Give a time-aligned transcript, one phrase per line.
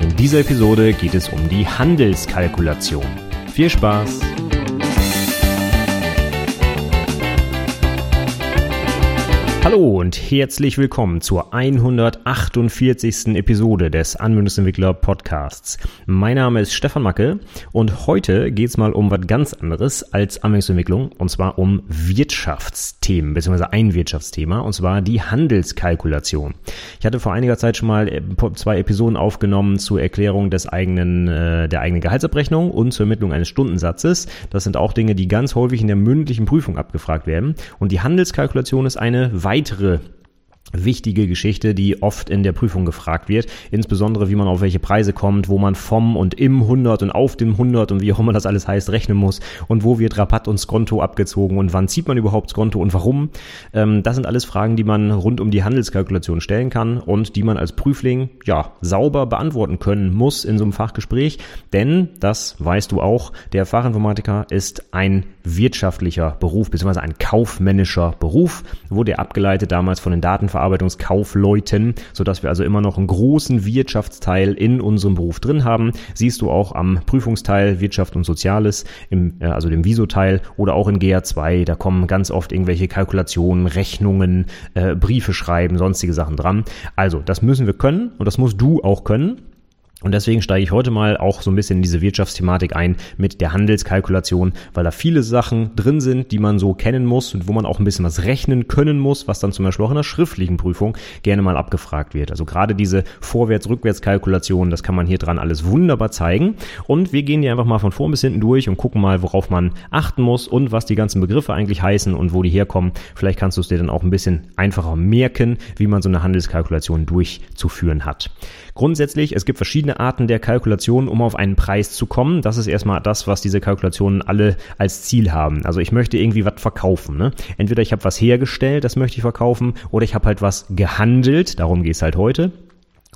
[0.00, 3.06] In dieser Episode geht es um die Handelskalkulation.
[3.52, 4.20] Viel Spaß!
[9.70, 13.36] Hallo und herzlich willkommen zur 148.
[13.36, 15.76] Episode des Anwendungsentwickler Podcasts.
[16.06, 17.40] Mein Name ist Stefan Macke
[17.72, 23.34] und heute geht es mal um was ganz anderes als Anwendungsentwicklung und zwar um Wirtschaftsthemen
[23.34, 23.64] bzw.
[23.64, 26.54] ein Wirtschaftsthema und zwar die Handelskalkulation.
[26.98, 28.22] Ich hatte vor einiger Zeit schon mal äh,
[28.54, 33.48] zwei Episoden aufgenommen zur Erklärung des eigenen, äh, der eigenen Gehaltsabrechnung und zur Ermittlung eines
[33.48, 34.28] Stundensatzes.
[34.48, 38.00] Das sind auch Dinge, die ganz häufig in der mündlichen Prüfung abgefragt werden und die
[38.00, 39.98] Handelskalkulation ist eine weitere weitere
[40.72, 45.12] wichtige Geschichte, die oft in der Prüfung gefragt wird, insbesondere wie man auf welche Preise
[45.12, 48.32] kommt, wo man vom und im 100 und auf dem 100 und wie auch immer
[48.32, 49.40] das alles heißt rechnen muss.
[49.66, 53.30] Und wo wird Rabatt und Skonto abgezogen und wann zieht man überhaupt Skonto und warum.
[53.72, 57.42] Ähm, das sind alles Fragen, die man rund um die Handelskalkulation stellen kann und die
[57.42, 61.38] man als Prüfling ja sauber beantworten können muss in so einem Fachgespräch,
[61.72, 68.64] denn das weißt du auch, der Fachinformatiker ist ein wirtschaftlicher Beruf beziehungsweise ein kaufmännischer Beruf,
[68.88, 74.54] wurde abgeleitet damals von den Daten Verarbeitungskaufleuten, sodass wir also immer noch einen großen Wirtschaftsteil
[74.54, 75.92] in unserem Beruf drin haben.
[76.14, 80.88] Siehst du auch am Prüfungsteil Wirtschaft und Soziales, im, äh, also dem Viso-Teil oder auch
[80.88, 86.64] in GA2, da kommen ganz oft irgendwelche Kalkulationen, Rechnungen, äh, Briefe schreiben, sonstige Sachen dran.
[86.96, 89.42] Also, das müssen wir können und das musst du auch können.
[90.00, 93.40] Und deswegen steige ich heute mal auch so ein bisschen in diese Wirtschaftsthematik ein mit
[93.40, 97.52] der Handelskalkulation, weil da viele Sachen drin sind, die man so kennen muss und wo
[97.52, 100.04] man auch ein bisschen was rechnen können muss, was dann zum Beispiel auch in der
[100.04, 102.30] schriftlichen Prüfung gerne mal abgefragt wird.
[102.30, 106.54] Also gerade diese Vorwärts-Rückwärts-Kalkulation, das kann man hier dran alles wunderbar zeigen.
[106.86, 109.50] Und wir gehen die einfach mal von vorn bis hinten durch und gucken mal, worauf
[109.50, 112.92] man achten muss und was die ganzen Begriffe eigentlich heißen und wo die herkommen.
[113.16, 116.22] Vielleicht kannst du es dir dann auch ein bisschen einfacher merken, wie man so eine
[116.22, 118.30] Handelskalkulation durchzuführen hat.
[118.74, 122.42] Grundsätzlich, es gibt verschiedene Arten der Kalkulation, um auf einen Preis zu kommen.
[122.42, 125.64] Das ist erstmal das, was diese Kalkulationen alle als Ziel haben.
[125.64, 127.16] Also ich möchte irgendwie was verkaufen.
[127.16, 127.32] Ne?
[127.56, 131.58] Entweder ich habe was hergestellt, das möchte ich verkaufen, oder ich habe halt was gehandelt,
[131.58, 132.52] darum geht es halt heute.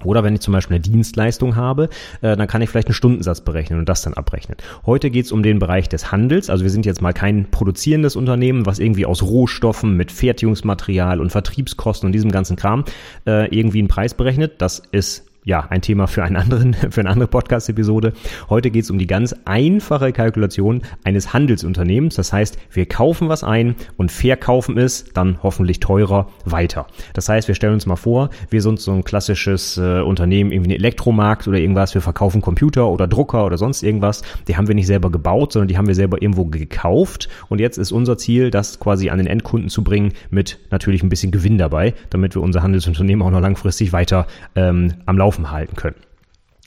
[0.04, 1.88] Oder wenn ich zum Beispiel eine Dienstleistung habe,
[2.22, 4.56] äh, dann kann ich vielleicht einen Stundensatz berechnen und das dann abrechnen.
[4.84, 6.50] Heute geht es um den Bereich des Handels.
[6.50, 11.30] Also wir sind jetzt mal kein produzierendes Unternehmen, was irgendwie aus Rohstoffen mit Fertigungsmaterial und
[11.30, 12.84] Vertriebskosten und diesem ganzen Kram
[13.26, 14.60] äh, irgendwie einen Preis berechnet.
[14.60, 18.12] Das ist ja, ein Thema für einen anderen, für eine andere Podcast-Episode.
[18.48, 22.14] Heute geht es um die ganz einfache Kalkulation eines Handelsunternehmens.
[22.14, 26.86] Das heißt, wir kaufen was ein und verkaufen es dann hoffentlich teurer weiter.
[27.14, 30.70] Das heißt, wir stellen uns mal vor, wir sind so ein klassisches äh, Unternehmen, irgendwie
[30.70, 31.94] ein Elektromarkt oder irgendwas.
[31.94, 34.22] Wir verkaufen Computer oder Drucker oder sonst irgendwas.
[34.46, 37.28] Die haben wir nicht selber gebaut, sondern die haben wir selber irgendwo gekauft.
[37.48, 41.08] Und jetzt ist unser Ziel, das quasi an den Endkunden zu bringen mit natürlich ein
[41.08, 45.50] bisschen Gewinn dabei, damit wir unser Handelsunternehmen auch noch langfristig weiter ähm, am Laufen Laufen
[45.50, 46.11] halten können.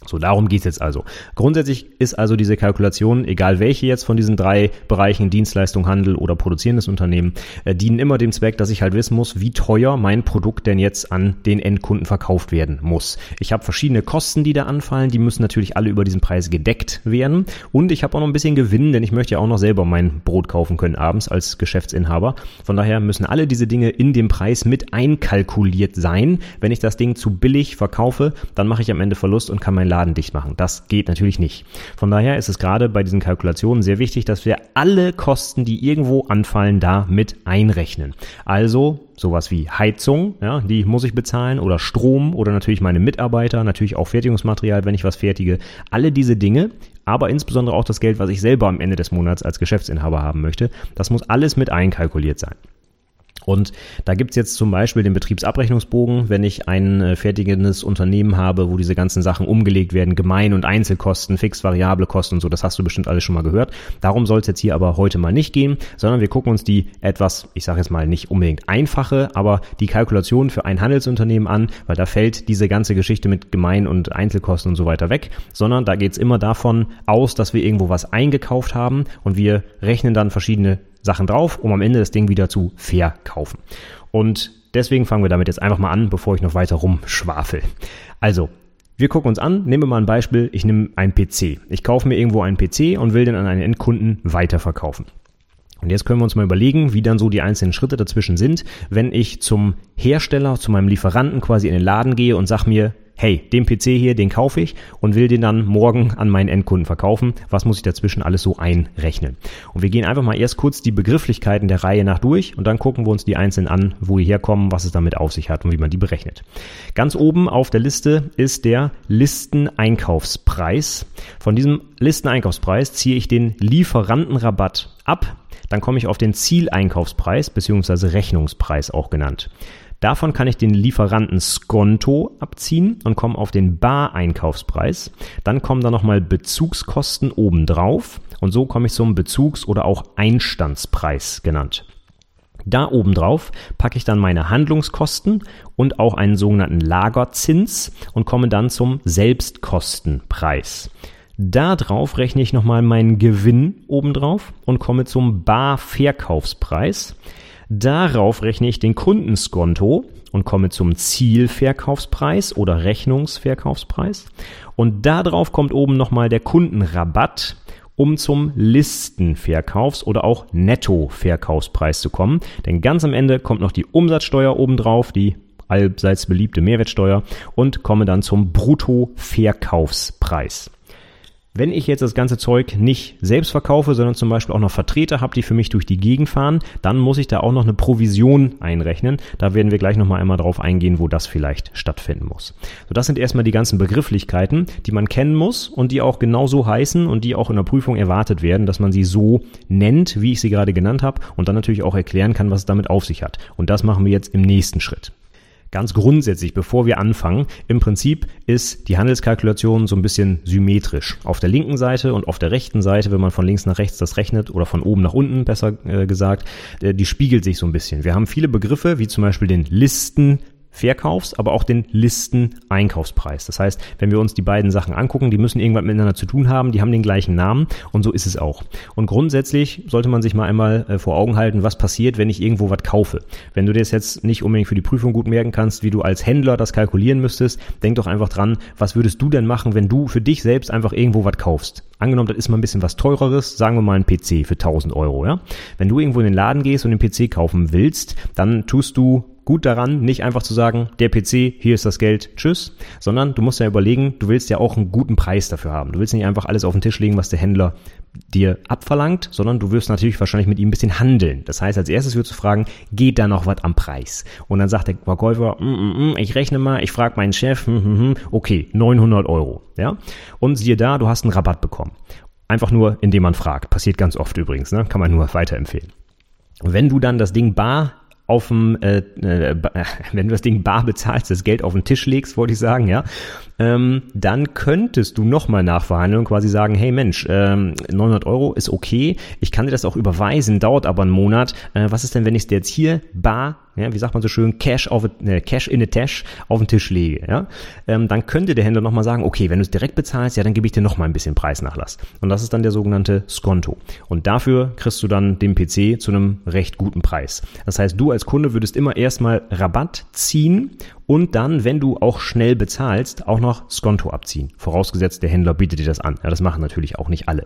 [0.06, 1.06] So, darum geht's jetzt also.
[1.36, 6.36] Grundsätzlich ist also diese Kalkulation, egal welche jetzt von diesen drei Bereichen, Dienstleistung, Handel oder
[6.36, 7.34] produzierendes Unternehmen,
[7.64, 10.80] äh, dienen immer dem Zweck, dass ich halt wissen muss, wie teuer mein Produkt denn
[10.80, 13.18] jetzt an den Endkunden verkauft werden muss.
[13.40, 17.02] Ich habe verschiedene Kosten, die da anfallen, die müssen natürlich alle über diesen Preis gedeckt
[17.06, 17.46] werden.
[17.72, 19.86] Und ich habe auch noch ein bisschen Gewinn, denn ich möchte ja auch noch selber
[19.86, 22.36] mein Brot kaufen können abends als Geschäftsinhaber.
[22.66, 26.40] Von daher müssen alle diese Dinge in dem Preis mit einkalkuliert sein.
[26.60, 29.74] Wenn ich das Ding zu billig verkaufe, dann mache ich am Ende Verlust und kann
[29.74, 30.54] mein Laden dicht machen.
[30.58, 31.66] Das geht natürlich nicht.
[31.98, 35.86] Von daher ist es gerade bei diesen Kalkulationen sehr wichtig, dass wir alle Kosten, die
[35.86, 38.14] irgendwo anfallen, da mit einrechnen.
[38.46, 43.64] Also sowas wie Heizung, ja, die muss ich bezahlen oder Strom oder natürlich meine Mitarbeiter,
[43.64, 45.60] natürlich auch Fertigungsmaterial, wenn ich was fertige.
[45.90, 46.72] Alle diese Dinge
[47.06, 50.42] aber insbesondere auch das Geld, was ich selber am Ende des Monats als Geschäftsinhaber haben
[50.42, 52.56] möchte, das muss alles mit einkalkuliert sein.
[53.46, 53.72] Und
[54.04, 58.78] da gibt's jetzt zum Beispiel den Betriebsabrechnungsbogen, wenn ich ein äh, fertigendes Unternehmen habe, wo
[58.78, 62.78] diese ganzen Sachen umgelegt werden, Gemein- und Einzelkosten, fix variable Kosten und so, das hast
[62.80, 63.72] du bestimmt alles schon mal gehört.
[64.02, 66.88] Darum soll es jetzt hier aber heute mal nicht gehen, sondern wir gucken uns die
[67.02, 71.70] etwas, ich sage jetzt mal nicht unbedingt einfache, aber die Kalkulation für ein Handelsunternehmen an,
[71.88, 75.86] weil da fällt diese ganze Geschichte mit Gemein- und Einzelkosten und so weiter weg, sondern
[75.86, 80.32] da geht's immer davon aus, dass wir irgendwo was eingekauft haben und wir rechnen dann
[80.32, 83.60] verschiedene Sachen drauf, um am Ende das Ding wieder zu verkaufen.
[84.12, 87.62] Und deswegen fangen wir damit jetzt einfach mal an, bevor ich noch weiter rumschwafel.
[88.20, 88.50] Also,
[88.98, 91.60] Wir gucken uns an, nehmen wir mal ein Beispiel, ich nehme einen PC.
[91.68, 95.06] Ich kaufe mir irgendwo einen PC und will den an einen Endkunden weiterverkaufen.
[95.82, 98.64] Und jetzt können wir uns mal überlegen, wie dann so die einzelnen Schritte dazwischen sind,
[98.90, 102.94] wenn ich zum Hersteller, zu meinem Lieferanten quasi in den Laden gehe und sag mir,
[103.16, 106.86] hey, den PC hier, den kaufe ich und will den dann morgen an meinen Endkunden
[106.86, 107.34] verkaufen.
[107.50, 109.38] Was muss ich dazwischen alles so einrechnen?
[109.74, 112.80] Und wir gehen einfach mal erst kurz die Begrifflichkeiten der Reihe nach durch und dann
[112.80, 115.66] gucken wir uns die einzeln an, wo die herkommen, was es damit auf sich hat
[115.66, 116.44] und wie man die berechnet.
[116.94, 121.06] Ganz oben auf der Liste ist der Listeneinkaufspreis.
[121.40, 125.38] Von diesem Listeneinkaufspreis ziehe ich den Lieferantenrabatt ab.
[125.70, 128.08] Dann komme ich auf den Zieleinkaufspreis bzw.
[128.08, 129.50] Rechnungspreis auch genannt.
[130.06, 135.10] Davon kann ich den Lieferanten Skonto abziehen und komme auf den Bar-Einkaufspreis.
[135.44, 141.42] Dann kommen da nochmal Bezugskosten obendrauf und so komme ich zum Bezugs- oder auch Einstandspreis
[141.42, 141.88] genannt.
[142.68, 145.44] Da obendrauf packe ich dann meine Handlungskosten
[145.76, 150.92] und auch einen sogenannten Lagerzins und komme dann zum Selbstkostenpreis.
[151.40, 157.16] Da drauf rechne ich nochmal meinen Gewinn obendrauf und komme zum Barverkaufspreis.
[157.70, 164.26] Darauf rechne ich den Kundenskonto und komme zum Zielverkaufspreis oder Rechnungsverkaufspreis.
[164.76, 167.56] Und darauf kommt oben nochmal der Kundenrabatt,
[167.96, 172.42] um zum Listenverkaufs- oder auch Nettoverkaufspreis zu kommen.
[172.66, 175.36] Denn ganz am Ende kommt noch die Umsatzsteuer obendrauf, die
[175.68, 177.24] allseits beliebte Mehrwertsteuer
[177.56, 180.70] und komme dann zum Bruttoverkaufspreis.
[181.58, 185.22] Wenn ich jetzt das ganze Zeug nicht selbst verkaufe, sondern zum Beispiel auch noch Vertreter
[185.22, 187.74] habe, die für mich durch die Gegend fahren, dann muss ich da auch noch eine
[187.74, 189.22] Provision einrechnen.
[189.38, 192.56] Da werden wir gleich nochmal einmal drauf eingehen, wo das vielleicht stattfinden muss.
[192.90, 196.66] So, das sind erstmal die ganzen Begrifflichkeiten, die man kennen muss und die auch genauso
[196.66, 200.34] heißen und die auch in der Prüfung erwartet werden, dass man sie so nennt, wie
[200.34, 203.06] ich sie gerade genannt habe und dann natürlich auch erklären kann, was es damit auf
[203.06, 203.38] sich hat.
[203.56, 205.14] Und das machen wir jetzt im nächsten Schritt.
[205.76, 211.18] Ganz grundsätzlich, bevor wir anfangen, im Prinzip ist die Handelskalkulation so ein bisschen symmetrisch.
[211.26, 213.98] Auf der linken Seite und auf der rechten Seite, wenn man von links nach rechts
[213.98, 216.48] das rechnet oder von oben nach unten besser äh, gesagt,
[216.82, 218.06] äh, die spiegelt sich so ein bisschen.
[218.06, 220.40] Wir haben viele Begriffe, wie zum Beispiel den Listen,
[220.76, 223.46] Verkaufs-, aber auch den Listen-Einkaufspreis.
[223.46, 226.50] Das heißt, wenn wir uns die beiden Sachen angucken, die müssen irgendwas miteinander zu tun
[226.50, 228.64] haben, die haben den gleichen Namen und so ist es auch.
[228.96, 232.42] Und grundsätzlich sollte man sich mal einmal äh, vor Augen halten, was passiert, wenn ich
[232.42, 233.22] irgendwo was kaufe.
[233.54, 236.02] Wenn du dir das jetzt nicht unbedingt für die Prüfung gut merken kannst, wie du
[236.02, 239.88] als Händler das kalkulieren müsstest, denk doch einfach dran, was würdest du denn machen, wenn
[239.88, 241.84] du für dich selbst einfach irgendwo was kaufst?
[241.98, 244.94] Angenommen, das ist mal ein bisschen was teureres, sagen wir mal ein PC für 1000
[244.94, 245.40] Euro, ja?
[245.78, 249.24] Wenn du irgendwo in den Laden gehst und den PC kaufen willst, dann tust du
[249.46, 253.42] gut daran, nicht einfach zu sagen, der PC, hier ist das Geld, tschüss, sondern du
[253.42, 255.92] musst ja überlegen, du willst ja auch einen guten Preis dafür haben.
[255.92, 257.76] Du willst nicht einfach alles auf den Tisch legen, was der Händler
[258.34, 261.44] dir abverlangt, sondern du wirst natürlich wahrscheinlich mit ihm ein bisschen handeln.
[261.46, 264.26] Das heißt, als erstes würdest du fragen, geht da noch was am Preis?
[264.48, 267.68] Und dann sagt der Verkäufer, mm, mm, mm, ich rechne mal, ich frage meinen Chef,
[267.68, 269.98] mm, mm, mm, okay, 900 Euro, ja?
[270.40, 271.92] Und siehe da, du hast einen Rabatt bekommen.
[272.48, 273.70] Einfach nur, indem man fragt.
[273.70, 274.86] Passiert ganz oft übrigens, ne?
[274.86, 275.92] kann man nur weiterempfehlen.
[276.62, 277.94] Wenn du dann das Ding bar
[278.28, 279.56] auf dem, äh, äh,
[280.14, 282.88] wenn du das Ding bar bezahlst, das Geld auf den Tisch legst, wollte ich sagen,
[282.88, 283.04] ja,
[283.60, 288.70] ähm, dann könntest du nochmal nachverhandeln und quasi sagen, hey Mensch, ähm, 900 Euro ist
[288.70, 291.54] okay, ich kann dir das auch überweisen, dauert aber einen Monat.
[291.74, 294.28] Äh, was ist denn, wenn ich dir jetzt hier bar ja, wie sagt man so
[294.28, 297.48] schön, Cash, auf, äh, Cash in a Tash auf den Tisch lege, ja,
[297.88, 300.54] ähm, dann könnte der Händler nochmal sagen, okay, wenn du es direkt bezahlst, ja, dann
[300.54, 301.98] gebe ich dir nochmal ein bisschen Preisnachlass.
[302.22, 303.78] Und das ist dann der sogenannte Skonto.
[304.08, 307.42] Und dafür kriegst du dann den PC zu einem recht guten Preis.
[307.66, 310.72] Das heißt, du als Kunde würdest immer erstmal Rabatt ziehen
[311.08, 314.52] und dann, wenn du auch schnell bezahlst, auch noch Skonto abziehen.
[314.58, 316.16] Vorausgesetzt, der Händler bietet dir das an.
[316.24, 317.46] Ja, das machen natürlich auch nicht alle.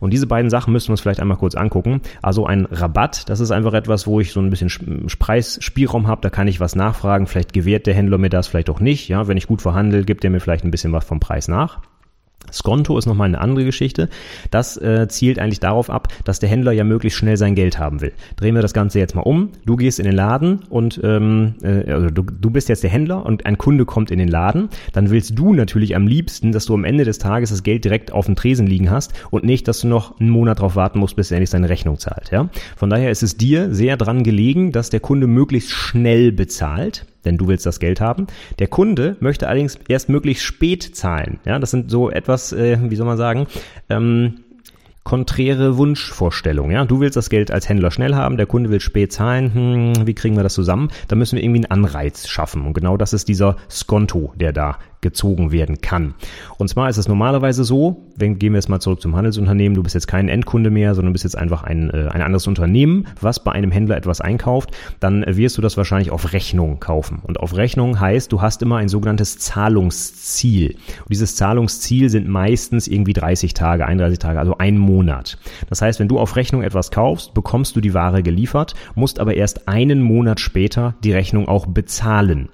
[0.00, 2.00] Und diese beiden Sachen müssen wir uns vielleicht einmal kurz angucken.
[2.20, 5.08] Also ein Rabatt, das ist einfach etwas, wo ich so ein bisschen
[5.54, 8.80] Preisspielraum habe, da kann ich was nachfragen, vielleicht gewährt der Händler mir das, vielleicht auch
[8.80, 9.08] nicht.
[9.08, 11.80] Ja, wenn ich gut verhandle, gibt er mir vielleicht ein bisschen was vom Preis nach.
[12.52, 14.08] Skonto ist nochmal eine andere Geschichte.
[14.50, 18.00] Das äh, zielt eigentlich darauf ab, dass der Händler ja möglichst schnell sein Geld haben
[18.00, 18.12] will.
[18.36, 19.50] Drehen wir das Ganze jetzt mal um.
[19.64, 23.24] Du gehst in den Laden und ähm, äh, also du, du bist jetzt der Händler
[23.24, 24.68] und ein Kunde kommt in den Laden.
[24.92, 28.12] Dann willst du natürlich am liebsten, dass du am Ende des Tages das Geld direkt
[28.12, 31.16] auf dem Tresen liegen hast und nicht, dass du noch einen Monat drauf warten musst,
[31.16, 32.30] bis er endlich seine Rechnung zahlt.
[32.30, 32.48] Ja?
[32.76, 37.36] Von daher ist es dir sehr dran gelegen, dass der Kunde möglichst schnell bezahlt denn
[37.38, 38.26] du willst das Geld haben.
[38.58, 41.40] Der Kunde möchte allerdings erst möglichst spät zahlen.
[41.44, 43.46] Ja, das sind so etwas, äh, wie soll man sagen,
[43.90, 44.43] ähm,
[45.04, 46.70] konträre Wunschvorstellung.
[46.70, 49.54] Ja, du willst das Geld als Händler schnell haben, der Kunde will spät zahlen.
[49.54, 50.88] Hm, wie kriegen wir das zusammen?
[51.08, 52.66] Da müssen wir irgendwie einen Anreiz schaffen.
[52.66, 56.14] Und genau das ist dieser Skonto, der da gezogen werden kann.
[56.56, 59.82] Und zwar ist es normalerweise so, wenn gehen wir jetzt mal zurück zum Handelsunternehmen, du
[59.82, 63.44] bist jetzt kein Endkunde mehr, sondern bist jetzt einfach ein, äh, ein anderes Unternehmen, was
[63.44, 64.70] bei einem Händler etwas einkauft,
[65.00, 67.20] dann wirst du das wahrscheinlich auf Rechnung kaufen.
[67.22, 70.70] Und auf Rechnung heißt, du hast immer ein sogenanntes Zahlungsziel.
[71.00, 74.93] Und dieses Zahlungsziel sind meistens irgendwie 30 Tage, 31 Tage, also ein Monat.
[75.68, 79.34] Das heißt, wenn du auf Rechnung etwas kaufst, bekommst du die Ware geliefert, musst aber
[79.34, 82.48] erst einen Monat später die Rechnung auch bezahlen.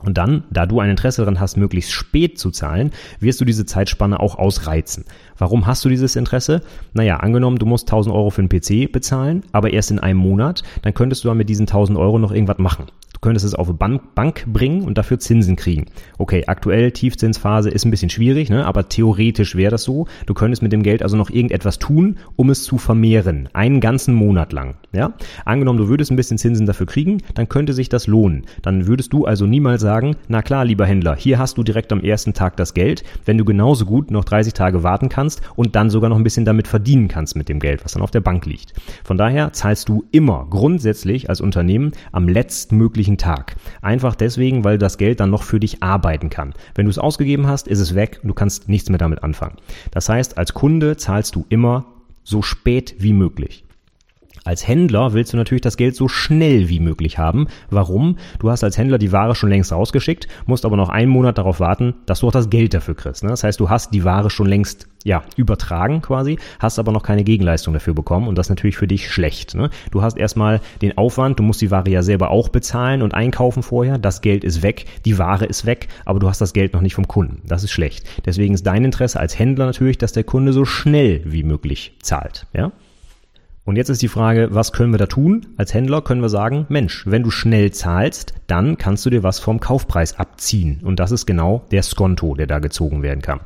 [0.00, 3.66] Und dann, da du ein Interesse daran hast, möglichst spät zu zahlen, wirst du diese
[3.66, 5.04] Zeitspanne auch ausreizen.
[5.36, 6.62] Warum hast du dieses Interesse?
[6.92, 10.62] Naja, angenommen, du musst 1000 Euro für einen PC bezahlen, aber erst in einem Monat,
[10.82, 12.86] dann könntest du dann mit diesen 1000 Euro noch irgendwas machen.
[13.18, 15.86] Du könntest es auf eine Bank, Bank bringen und dafür Zinsen kriegen.
[16.18, 18.64] Okay, aktuell Tiefzinsphase ist ein bisschen schwierig, ne?
[18.64, 20.06] aber theoretisch wäre das so.
[20.26, 23.48] Du könntest mit dem Geld also noch irgendetwas tun, um es zu vermehren.
[23.54, 24.76] Einen ganzen Monat lang.
[24.92, 25.14] Ja?
[25.44, 28.46] Angenommen, du würdest ein bisschen Zinsen dafür kriegen, dann könnte sich das lohnen.
[28.62, 32.02] Dann würdest du also niemals sagen, na klar, lieber Händler, hier hast du direkt am
[32.02, 35.90] ersten Tag das Geld, wenn du genauso gut noch 30 Tage warten kannst und dann
[35.90, 38.46] sogar noch ein bisschen damit verdienen kannst mit dem Geld, was dann auf der Bank
[38.46, 38.74] liegt.
[39.02, 43.56] Von daher zahlst du immer grundsätzlich als Unternehmen am letztmöglichen restlichen Tag.
[43.80, 46.54] Einfach deswegen, weil das Geld dann noch für dich arbeiten kann.
[46.74, 49.56] Wenn du es ausgegeben hast, ist es weg und du kannst nichts mehr damit anfangen.
[49.90, 51.86] Das heißt, als Kunde zahlst du immer
[52.24, 53.64] so spät wie möglich.
[54.48, 57.48] Als Händler willst du natürlich das Geld so schnell wie möglich haben.
[57.68, 58.16] Warum?
[58.38, 61.60] Du hast als Händler die Ware schon längst rausgeschickt, musst aber noch einen Monat darauf
[61.60, 63.22] warten, dass du auch das Geld dafür kriegst.
[63.22, 63.28] Ne?
[63.28, 67.24] Das heißt, du hast die Ware schon längst ja, übertragen quasi, hast aber noch keine
[67.24, 69.54] Gegenleistung dafür bekommen und das ist natürlich für dich schlecht.
[69.54, 69.68] Ne?
[69.90, 73.62] Du hast erstmal den Aufwand, du musst die Ware ja selber auch bezahlen und einkaufen
[73.62, 76.80] vorher, das Geld ist weg, die Ware ist weg, aber du hast das Geld noch
[76.80, 77.42] nicht vom Kunden.
[77.46, 78.08] Das ist schlecht.
[78.24, 82.46] Deswegen ist dein Interesse als Händler natürlich, dass der Kunde so schnell wie möglich zahlt.
[82.54, 82.72] Ja?
[83.68, 85.44] Und jetzt ist die Frage, was können wir da tun?
[85.58, 89.40] Als Händler können wir sagen, Mensch, wenn du schnell zahlst, dann kannst du dir was
[89.40, 90.80] vom Kaufpreis abziehen.
[90.82, 93.40] Und das ist genau der Skonto, der da gezogen werden kann.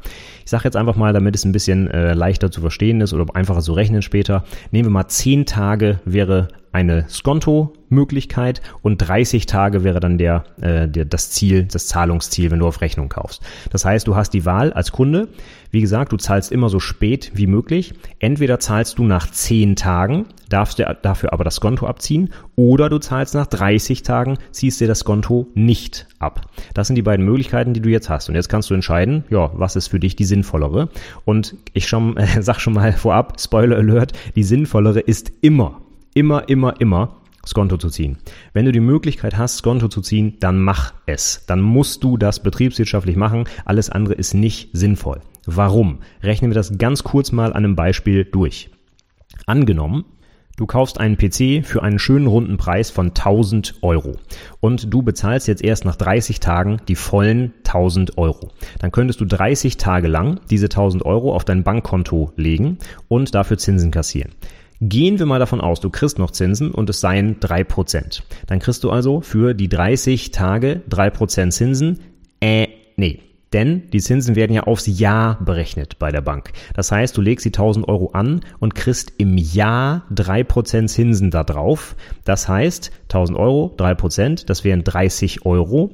[0.44, 3.34] Ich sage jetzt einfach mal, damit es ein bisschen äh, leichter zu verstehen ist oder
[3.34, 9.84] einfacher zu rechnen später, nehmen wir mal 10 Tage wäre eine Skonto-Möglichkeit und 30 Tage
[9.84, 13.42] wäre dann der, äh, der, das Ziel, das Zahlungsziel, wenn du auf Rechnung kaufst.
[13.70, 15.28] Das heißt, du hast die Wahl als Kunde.
[15.70, 17.94] Wie gesagt, du zahlst immer so spät wie möglich.
[18.18, 22.98] Entweder zahlst du nach 10 Tagen, darfst du dafür aber das Skonto abziehen, oder du
[22.98, 26.42] zahlst nach 30 Tagen, ziehst dir das Skonto nicht ab.
[26.72, 28.30] Das sind die beiden Möglichkeiten, die du jetzt hast.
[28.30, 30.88] Und jetzt kannst du entscheiden, ja, was ist für dich die sinnvollere.
[31.26, 35.82] Und ich schon, äh, sag schon mal vorab, Spoiler Alert, die sinnvollere ist immer
[36.14, 37.16] immer, immer, immer
[37.46, 38.18] Skonto zu ziehen.
[38.52, 41.44] Wenn du die Möglichkeit hast, Skonto zu ziehen, dann mach es.
[41.46, 43.44] Dann musst du das betriebswirtschaftlich machen.
[43.64, 45.20] Alles andere ist nicht sinnvoll.
[45.44, 45.98] Warum?
[46.22, 48.70] Rechnen wir das ganz kurz mal an einem Beispiel durch.
[49.46, 50.04] Angenommen,
[50.58, 54.16] Du kaufst einen PC für einen schönen runden Preis von 1000 Euro
[54.60, 58.50] und du bezahlst jetzt erst nach 30 Tagen die vollen 1000 Euro.
[58.78, 62.76] Dann könntest du 30 Tage lang diese 1000 Euro auf dein Bankkonto legen
[63.08, 64.32] und dafür Zinsen kassieren.
[64.84, 68.24] Gehen wir mal davon aus, du kriegst noch Zinsen und es seien drei Prozent.
[68.48, 72.00] Dann kriegst du also für die 30 Tage drei Prozent Zinsen.
[72.40, 73.20] Äh, nee.
[73.52, 76.50] Denn die Zinsen werden ja aufs Jahr berechnet bei der Bank.
[76.74, 81.30] Das heißt, du legst die 1000 Euro an und kriegst im Jahr drei Prozent Zinsen
[81.30, 81.94] da drauf.
[82.24, 85.92] Das heißt, 1000 Euro, drei Prozent, das wären 30 Euro.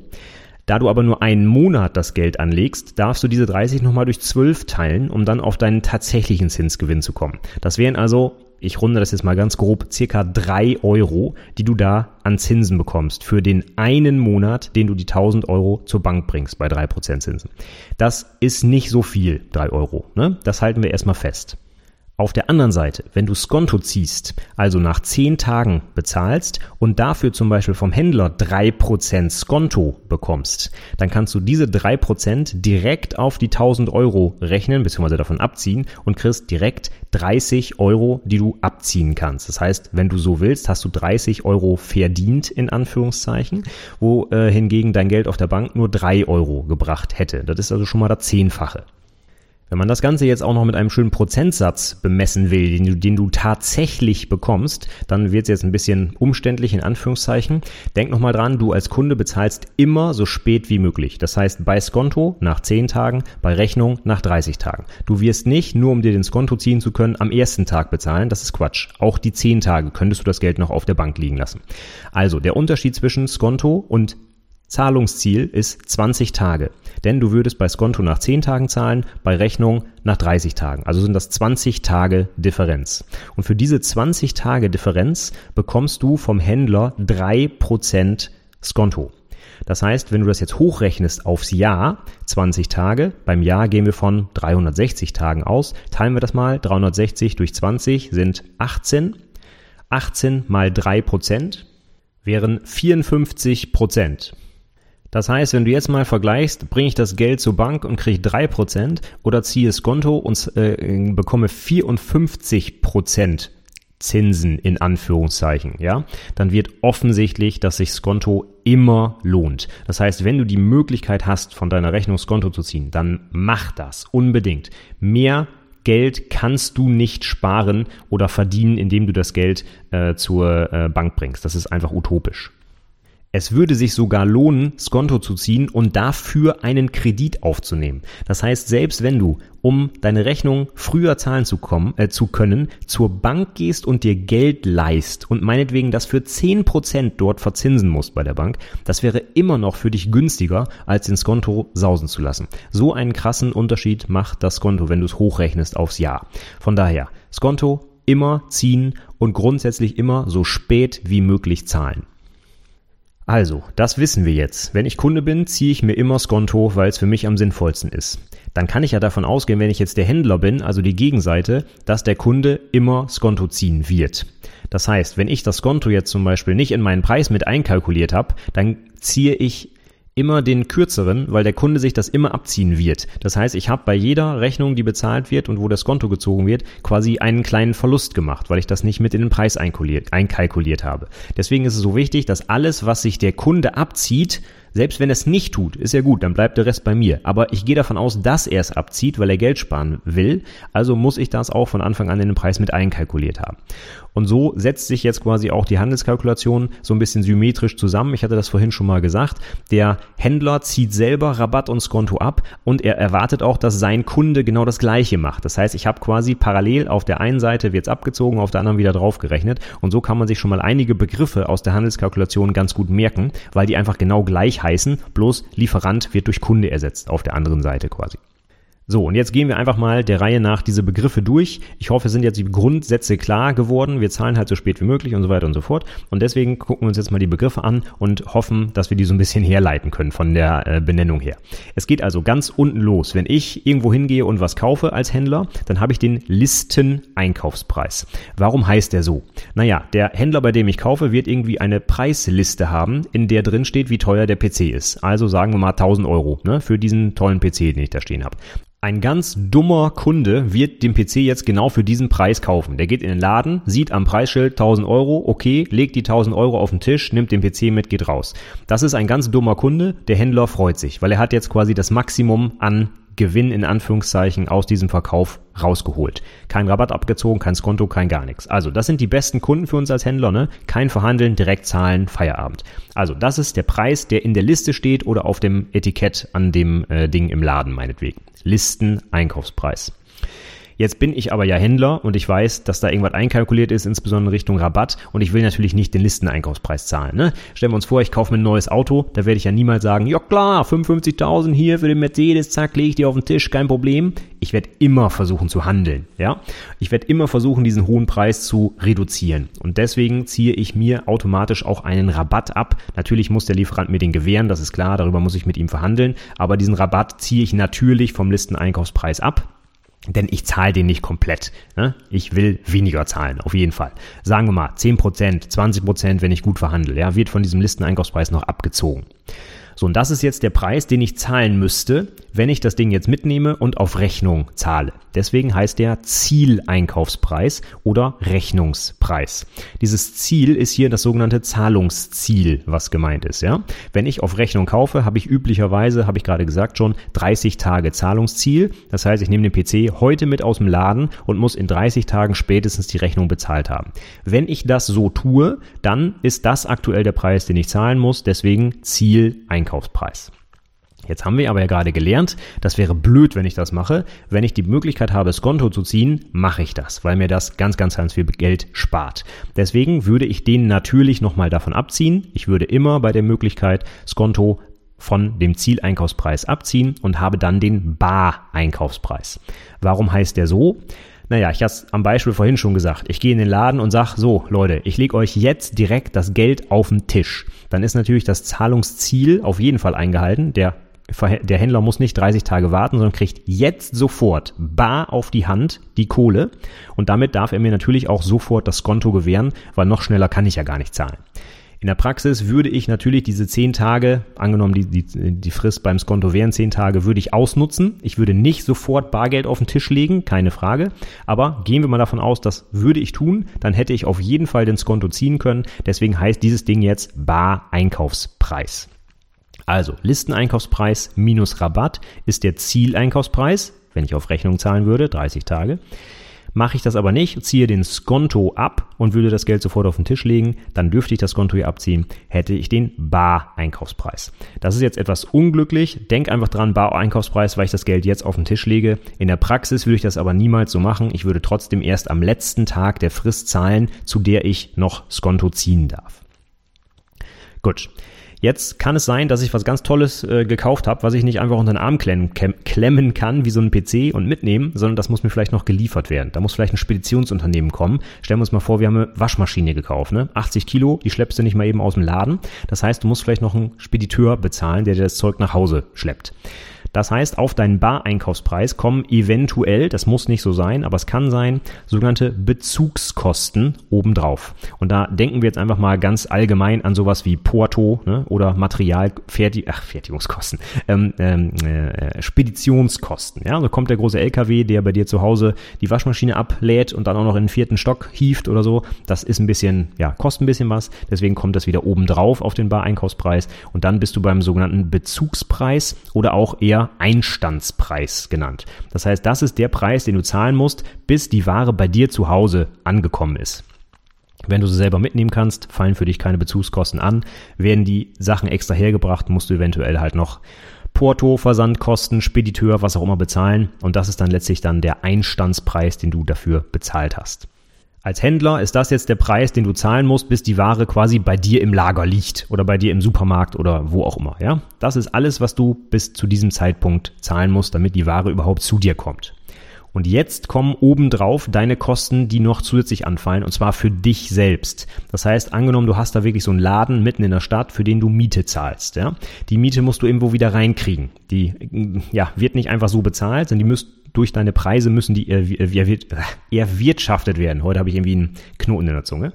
[0.64, 4.21] Da du aber nur einen Monat das Geld anlegst, darfst du diese 30 nochmal durch
[4.21, 7.38] 12 teilen, um dann auf deinen tatsächlichen Zinsgewinn zu kommen.
[7.61, 11.75] Das wären also ich runde das jetzt mal ganz grob, circa drei Euro, die du
[11.75, 16.27] da an Zinsen bekommst für den einen Monat, den du die 1000 Euro zur Bank
[16.27, 17.50] bringst bei drei Prozent Zinsen.
[17.97, 20.07] Das ist nicht so viel, drei Euro.
[20.15, 20.38] Ne?
[20.45, 21.57] Das halten wir erstmal fest.
[22.21, 27.33] Auf der anderen Seite, wenn du Skonto ziehst, also nach 10 Tagen bezahlst und dafür
[27.33, 33.47] zum Beispiel vom Händler 3% Skonto bekommst, dann kannst du diese 3% direkt auf die
[33.47, 35.17] 1000 Euro rechnen bzw.
[35.17, 39.49] davon abziehen und kriegst direkt 30 Euro, die du abziehen kannst.
[39.49, 43.63] Das heißt, wenn du so willst, hast du 30 Euro verdient in Anführungszeichen,
[44.01, 47.45] wo äh, hingegen dein Geld auf der Bank nur 3 Euro gebracht hätte.
[47.45, 48.83] Das ist also schon mal das Zehnfache.
[49.71, 52.97] Wenn man das Ganze jetzt auch noch mit einem schönen Prozentsatz bemessen will, den du,
[52.97, 57.61] den du tatsächlich bekommst, dann wird es jetzt ein bisschen umständlich in Anführungszeichen.
[57.95, 61.19] Denk nochmal dran, du als Kunde bezahlst immer so spät wie möglich.
[61.19, 64.85] Das heißt bei Skonto nach 10 Tagen, bei Rechnung nach 30 Tagen.
[65.05, 68.31] Du wirst nicht, nur um dir den Skonto ziehen zu können, am ersten Tag bezahlen.
[68.31, 68.89] Das ist Quatsch.
[68.99, 71.61] Auch die 10 Tage könntest du das Geld noch auf der Bank liegen lassen.
[72.11, 74.17] Also der Unterschied zwischen Skonto und
[74.69, 76.71] Zahlungsziel ist 20 Tage.
[77.03, 80.83] Denn du würdest bei Skonto nach 10 Tagen zahlen, bei Rechnung nach 30 Tagen.
[80.85, 83.05] Also sind das 20 Tage Differenz.
[83.35, 88.31] Und für diese 20 Tage Differenz bekommst du vom Händler 3%
[88.63, 89.11] Skonto.
[89.65, 93.93] Das heißt, wenn du das jetzt hochrechnest aufs Jahr, 20 Tage, beim Jahr gehen wir
[93.93, 99.17] von 360 Tagen aus, teilen wir das mal, 360 durch 20 sind 18.
[99.91, 101.67] 18 mal 3 Prozent
[102.23, 104.35] wären 54 Prozent.
[105.11, 108.29] Das heißt, wenn du jetzt mal vergleichst, bringe ich das Geld zur Bank und kriege
[108.29, 113.50] 3% oder ziehe es Konto und äh, bekomme 54%
[114.00, 116.05] Zinsen in Anführungszeichen, ja,
[116.37, 119.67] dann wird offensichtlich, dass sich Skonto immer lohnt.
[119.87, 123.73] Das heißt, wenn du die Möglichkeit hast, von deiner Rechnung Skonto zu ziehen, dann mach
[123.73, 124.71] das unbedingt.
[125.00, 125.49] Mehr
[125.83, 131.17] Geld kannst du nicht sparen oder verdienen, indem du das Geld äh, zur äh, Bank
[131.17, 131.45] bringst.
[131.45, 132.53] Das ist einfach utopisch.
[133.30, 138.00] Es würde sich sogar lohnen, Skonto zu ziehen und dafür einen Kredit aufzunehmen.
[138.25, 142.68] Das heißt, selbst wenn du, um deine Rechnung früher zahlen zu, kommen, äh, zu können,
[142.87, 148.14] zur Bank gehst und dir Geld leist und meinetwegen das für 10% dort verzinsen musst
[148.14, 152.23] bei der Bank, das wäre immer noch für dich günstiger, als den Skonto sausen zu
[152.23, 152.49] lassen.
[152.70, 156.28] So einen krassen Unterschied macht das Skonto, wenn du es hochrechnest aufs Jahr.
[156.61, 162.06] Von daher, Skonto immer ziehen und grundsätzlich immer so spät wie möglich zahlen.
[163.28, 164.73] Also, das wissen wir jetzt.
[164.73, 167.90] Wenn ich Kunde bin, ziehe ich mir immer Skonto, weil es für mich am sinnvollsten
[167.90, 168.20] ist.
[168.54, 171.66] Dann kann ich ja davon ausgehen, wenn ich jetzt der Händler bin, also die Gegenseite,
[171.85, 174.25] dass der Kunde immer Skonto ziehen wird.
[174.70, 178.14] Das heißt, wenn ich das Skonto jetzt zum Beispiel nicht in meinen Preis mit einkalkuliert
[178.14, 179.73] habe, dann ziehe ich
[180.19, 183.07] immer den kürzeren, weil der Kunde sich das immer abziehen wird.
[183.21, 186.47] Das heißt, ich habe bei jeder Rechnung, die bezahlt wird und wo das Konto gezogen
[186.47, 190.85] wird, quasi einen kleinen Verlust gemacht, weil ich das nicht mit in den Preis einkalkuliert
[190.85, 191.09] habe.
[191.37, 195.13] Deswegen ist es so wichtig, dass alles, was sich der Kunde abzieht, selbst wenn er
[195.13, 197.21] es nicht tut, ist ja gut, dann bleibt der Rest bei mir.
[197.23, 200.43] Aber ich gehe davon aus, dass er es abzieht, weil er Geld sparen will.
[200.73, 203.57] Also muss ich das auch von Anfang an in den Preis mit einkalkuliert haben.
[204.19, 208.15] Und so setzt sich jetzt quasi auch die Handelskalkulation so ein bisschen symmetrisch zusammen.
[208.15, 209.37] Ich hatte das vorhin schon mal gesagt.
[209.71, 214.43] Der Händler zieht selber Rabatt und Skonto ab und er erwartet auch, dass sein Kunde
[214.43, 215.45] genau das Gleiche macht.
[215.45, 218.59] Das heißt, ich habe quasi parallel auf der einen Seite wird es abgezogen, auf der
[218.59, 219.61] anderen wieder draufgerechnet.
[219.81, 223.31] Und so kann man sich schon mal einige Begriffe aus der Handelskalkulation ganz gut merken,
[223.53, 227.62] weil die einfach genau gleich heißen, bloß Lieferant wird durch Kunde ersetzt auf der anderen
[227.62, 228.19] Seite quasi.
[228.90, 231.61] So, und jetzt gehen wir einfach mal der Reihe nach diese Begriffe durch.
[231.78, 234.00] Ich hoffe, es sind jetzt die Grundsätze klar geworden.
[234.00, 235.84] Wir zahlen halt so spät wie möglich und so weiter und so fort.
[236.08, 239.04] Und deswegen gucken wir uns jetzt mal die Begriffe an und hoffen, dass wir die
[239.04, 241.36] so ein bisschen herleiten können von der äh, Benennung her.
[241.75, 243.15] Es geht also ganz unten los.
[243.15, 248.06] Wenn ich irgendwo hingehe und was kaufe als Händler, dann habe ich den Listeneinkaufspreis.
[248.39, 249.23] Warum heißt der so?
[249.54, 253.67] Naja, der Händler, bei dem ich kaufe, wird irgendwie eine Preisliste haben, in der drin
[253.67, 255.04] steht, wie teuer der PC ist.
[255.04, 258.25] Also sagen wir mal 1000 Euro ne, für diesen tollen PC, den ich da stehen
[258.25, 258.39] habe.
[258.80, 262.76] Ein ganz dummer Kunde wird den PC jetzt genau für diesen Preis kaufen.
[262.76, 266.60] Der geht in den Laden, sieht am Preisschild 1000 Euro, okay, legt die 1000 Euro
[266.60, 268.34] auf den Tisch, nimmt den PC mit, geht raus.
[268.69, 269.97] Das ist ein ganz dummer Kunde.
[270.06, 274.49] Der Händler freut sich, weil er hat jetzt quasi das Maximum an Gewinn in Anführungszeichen
[274.49, 276.23] aus diesem Verkauf rausgeholt.
[276.49, 278.47] Kein Rabatt abgezogen, kein Skonto, kein gar nichts.
[278.47, 280.49] Also das sind die besten Kunden für uns als Händler, ne?
[280.67, 282.65] Kein Verhandeln, direkt zahlen, Feierabend.
[282.95, 286.52] Also das ist der Preis, der in der Liste steht oder auf dem Etikett an
[286.52, 288.23] dem äh, Ding im Laden meinetwegen.
[288.45, 289.93] Listen-Einkaufspreis.
[290.78, 294.32] Jetzt bin ich aber ja Händler und ich weiß, dass da irgendwas einkalkuliert ist, insbesondere
[294.32, 297.17] Richtung Rabatt und ich will natürlich nicht den Listeneinkaufspreis zahlen.
[297.17, 297.32] Ne?
[297.54, 299.82] Stellen wir uns vor, ich kaufe mir ein neues Auto, da werde ich ja niemals
[299.82, 303.50] sagen, ja klar, 55.000 hier für den Mercedes, zack, lege ich dir auf den Tisch,
[303.50, 304.12] kein Problem.
[304.38, 306.06] Ich werde immer versuchen zu handeln.
[306.17, 306.41] Ja,
[306.78, 311.67] Ich werde immer versuchen, diesen hohen Preis zu reduzieren und deswegen ziehe ich mir automatisch
[311.67, 312.76] auch einen Rabatt ab.
[312.95, 315.69] Natürlich muss der Lieferant mir den gewähren, das ist klar, darüber muss ich mit ihm
[315.69, 319.57] verhandeln, aber diesen Rabatt ziehe ich natürlich vom Listeneinkaufspreis ab
[320.08, 321.52] denn ich zahle den nicht komplett.
[321.76, 321.94] Ne?
[322.10, 323.92] Ich will weniger zahlen, auf jeden Fall.
[324.23, 328.42] Sagen wir mal 10%, 20%, wenn ich gut verhandle, ja, wird von diesem Listeneinkaufspreis noch
[328.42, 329.04] abgezogen.
[329.78, 332.91] So, und das ist jetzt der Preis, den ich zahlen müsste, wenn ich das Ding
[332.91, 334.93] jetzt mitnehme und auf Rechnung zahle.
[335.14, 339.47] Deswegen heißt der Zieleinkaufspreis oder Rechnungspreis.
[339.80, 343.62] Dieses Ziel ist hier das sogenannte Zahlungsziel, was gemeint ist, ja?
[343.93, 347.93] Wenn ich auf Rechnung kaufe, habe ich üblicherweise, habe ich gerade gesagt schon, 30 Tage
[347.93, 348.73] Zahlungsziel.
[348.91, 352.06] Das heißt, ich nehme den PC heute mit aus dem Laden und muss in 30
[352.06, 353.93] Tagen spätestens die Rechnung bezahlt haben.
[354.25, 358.25] Wenn ich das so tue, dann ist das aktuell der Preis, den ich zahlen muss,
[358.25, 359.68] deswegen Zieleinkaufspreis.
[359.69, 360.33] Einkaufspreis.
[361.07, 364.04] Jetzt haben wir aber ja gerade gelernt, das wäre blöd, wenn ich das mache.
[364.31, 367.76] Wenn ich die Möglichkeit habe, Skonto zu ziehen, mache ich das, weil mir das ganz,
[367.76, 369.25] ganz, ganz viel Geld spart.
[369.57, 372.26] Deswegen würde ich den natürlich nochmal davon abziehen.
[372.35, 374.61] Ich würde immer bei der Möglichkeit Skonto
[374.99, 379.39] von dem Zieleinkaufspreis abziehen und habe dann den Bar-Einkaufspreis.
[379.81, 380.78] Warum heißt der so?
[381.28, 383.04] Naja, ich habe es am Beispiel vorhin schon gesagt.
[383.08, 386.32] Ich gehe in den Laden und sage, so Leute, ich lege euch jetzt direkt das
[386.32, 387.47] Geld auf den Tisch.
[387.69, 390.52] Dann ist natürlich das Zahlungsziel auf jeden Fall eingehalten.
[390.54, 390.75] Der
[391.43, 395.80] der Händler muss nicht 30 Tage warten, sondern kriegt jetzt sofort bar auf die Hand
[395.97, 396.50] die Kohle
[396.97, 400.45] und damit darf er mir natürlich auch sofort das Konto gewähren, weil noch schneller kann
[400.45, 401.17] ich ja gar nicht zahlen.
[401.80, 405.99] In der Praxis würde ich natürlich diese 10 Tage, angenommen die, die, die Frist beim
[405.99, 407.99] Skonto wären 10 Tage, würde ich ausnutzen.
[408.02, 410.91] Ich würde nicht sofort Bargeld auf den Tisch legen, keine Frage.
[411.25, 414.49] Aber gehen wir mal davon aus, das würde ich tun, dann hätte ich auf jeden
[414.49, 415.62] Fall den Skonto ziehen können.
[415.86, 418.88] Deswegen heißt dieses Ding jetzt Bar-Einkaufspreis.
[419.64, 425.78] Also Listeneinkaufspreis minus Rabatt ist der Zieleinkaufspreis, wenn ich auf Rechnung zahlen würde, 30 Tage.
[426.54, 429.97] Mache ich das aber nicht, ziehe den Skonto ab und würde das Geld sofort auf
[429.97, 434.32] den Tisch legen, dann dürfte ich das Skonto hier abziehen, hätte ich den Bar-Einkaufspreis.
[434.61, 436.08] Das ist jetzt etwas unglücklich.
[436.11, 438.99] Denk einfach dran, Bar-Einkaufspreis, weil ich das Geld jetzt auf den Tisch lege.
[439.19, 441.11] In der Praxis würde ich das aber niemals so machen.
[441.13, 445.50] Ich würde trotzdem erst am letzten Tag der Frist zahlen, zu der ich noch Skonto
[445.50, 446.23] ziehen darf.
[447.63, 447.91] Gut.
[448.41, 451.41] Jetzt kann es sein, dass ich was ganz Tolles äh, gekauft habe, was ich nicht
[451.41, 455.09] einfach unter den Arm klemmen, klemmen kann, wie so ein PC und mitnehmen, sondern das
[455.09, 456.31] muss mir vielleicht noch geliefert werden.
[456.33, 457.99] Da muss vielleicht ein Speditionsunternehmen kommen.
[458.23, 460.29] Stellen wir uns mal vor, wir haben eine Waschmaschine gekauft, ne?
[460.35, 462.39] 80 Kilo, die schleppst du nicht mal eben aus dem Laden.
[462.69, 465.85] Das heißt, du musst vielleicht noch einen Spediteur bezahlen, der dir das Zeug nach Hause
[465.95, 466.33] schleppt.
[466.99, 471.30] Das heißt, auf deinen Bar-Einkaufspreis kommen eventuell, das muss nicht so sein, aber es kann
[471.30, 474.56] sein, sogenannte Bezugskosten obendrauf.
[474.80, 478.54] Und da denken wir jetzt einfach mal ganz allgemein an sowas wie Porto ne, oder
[478.54, 480.58] Material, Fertigungskosten,
[480.89, 483.43] ähm, ähm, äh, Speditionskosten.
[483.47, 487.06] Ja, also kommt der große LKW, der bei dir zu Hause die Waschmaschine ablädt und
[487.06, 488.82] dann auch noch in den vierten Stock hieft oder so.
[489.06, 490.91] Das ist ein bisschen, ja, kostet ein bisschen was.
[491.08, 495.95] Deswegen kommt das wieder obendrauf auf den Bar-Einkaufspreis und dann bist du beim sogenannten Bezugspreis
[496.13, 498.65] oder auch eher Einstandspreis genannt.
[498.91, 502.09] Das heißt, das ist der Preis, den du zahlen musst, bis die Ware bei dir
[502.09, 503.65] zu Hause angekommen ist.
[504.47, 507.25] Wenn du sie selber mitnehmen kannst, fallen für dich keine Bezugskosten an.
[507.57, 510.41] Werden die Sachen extra hergebracht, musst du eventuell halt noch
[510.95, 513.71] Porto, Versandkosten, Spediteur, was auch immer bezahlen.
[513.83, 517.49] Und das ist dann letztlich dann der Einstandspreis, den du dafür bezahlt hast.
[518.08, 521.18] Als Händler ist das jetzt der Preis, den du zahlen musst, bis die Ware quasi
[521.18, 524.62] bei dir im Lager liegt oder bei dir im Supermarkt oder wo auch immer, ja?
[524.78, 528.62] Das ist alles, was du bis zu diesem Zeitpunkt zahlen musst, damit die Ware überhaupt
[528.62, 529.34] zu dir kommt.
[529.92, 534.86] Und jetzt kommen obendrauf deine Kosten, die noch zusätzlich anfallen, und zwar für dich selbst.
[535.10, 537.84] Das heißt, angenommen, du hast da wirklich so einen Laden mitten in der Stadt, für
[537.84, 538.97] den du Miete zahlst.
[538.97, 539.16] Ja?
[539.50, 541.10] Die Miete musst du irgendwo wieder reinkriegen.
[541.30, 545.28] Die ja, wird nicht einfach so bezahlt, sondern die müsst, durch deine Preise müssen die
[545.28, 547.62] erwirtschaftet werden.
[547.62, 549.32] Heute habe ich irgendwie einen Knoten in der Zunge.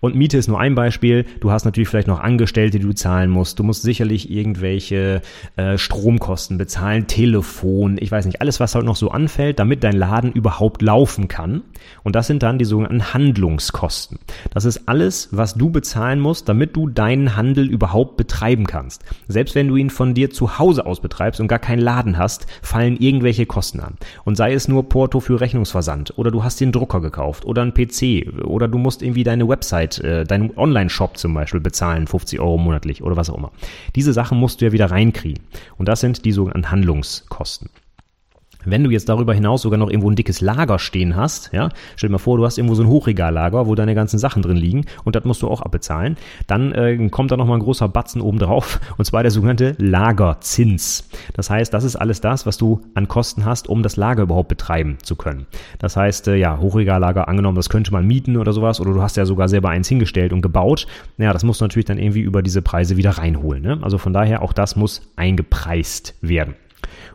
[0.00, 1.24] Und Miete ist nur ein Beispiel.
[1.40, 3.58] Du hast natürlich vielleicht noch Angestellte, die du zahlen musst.
[3.58, 5.22] Du musst sicherlich irgendwelche
[5.56, 9.96] äh, Stromkosten bezahlen, Telefon, ich weiß nicht, alles, was halt noch so anfällt, damit dein
[9.96, 11.62] Laden überhaupt laufen kann.
[12.02, 14.18] Und das sind dann die sogenannten Handlungskosten.
[14.52, 19.04] Das ist alles, was du bezahlen musst, damit du deinen Handel überhaupt betreiben kannst.
[19.28, 22.46] Selbst wenn du ihn von dir zu Hause aus betreibst und gar keinen Laden hast,
[22.62, 23.96] fallen irgendwelche Kosten an.
[24.24, 27.74] Und sei es nur Porto für Rechnungsversand oder du hast den Drucker gekauft oder ein
[27.74, 32.58] PC oder du musst irgendwie deine Website, äh, deinen Online-Shop zum Beispiel bezahlen, 50 Euro
[32.58, 33.52] monatlich oder was auch immer.
[33.94, 35.42] Diese Sachen musst du ja wieder reinkriegen.
[35.76, 37.70] Und das sind die sogenannten Handlungskosten.
[38.64, 42.08] Wenn du jetzt darüber hinaus sogar noch irgendwo ein dickes Lager stehen hast, ja, stell
[42.08, 44.84] dir mal vor, du hast irgendwo so ein Hochregallager, wo deine ganzen Sachen drin liegen
[45.04, 48.38] und das musst du auch abbezahlen, dann äh, kommt da nochmal ein großer Batzen oben
[48.38, 51.08] drauf und zwar der sogenannte Lagerzins.
[51.34, 54.48] Das heißt, das ist alles das, was du an Kosten hast, um das Lager überhaupt
[54.48, 55.46] betreiben zu können.
[55.78, 59.16] Das heißt, äh, ja, Hochregallager angenommen, das könnte man mieten oder sowas oder du hast
[59.16, 60.86] ja sogar selber eins hingestellt und gebaut.
[61.18, 63.62] Ja, das musst du natürlich dann irgendwie über diese Preise wieder reinholen.
[63.62, 63.78] Ne?
[63.82, 66.54] Also von daher, auch das muss eingepreist werden.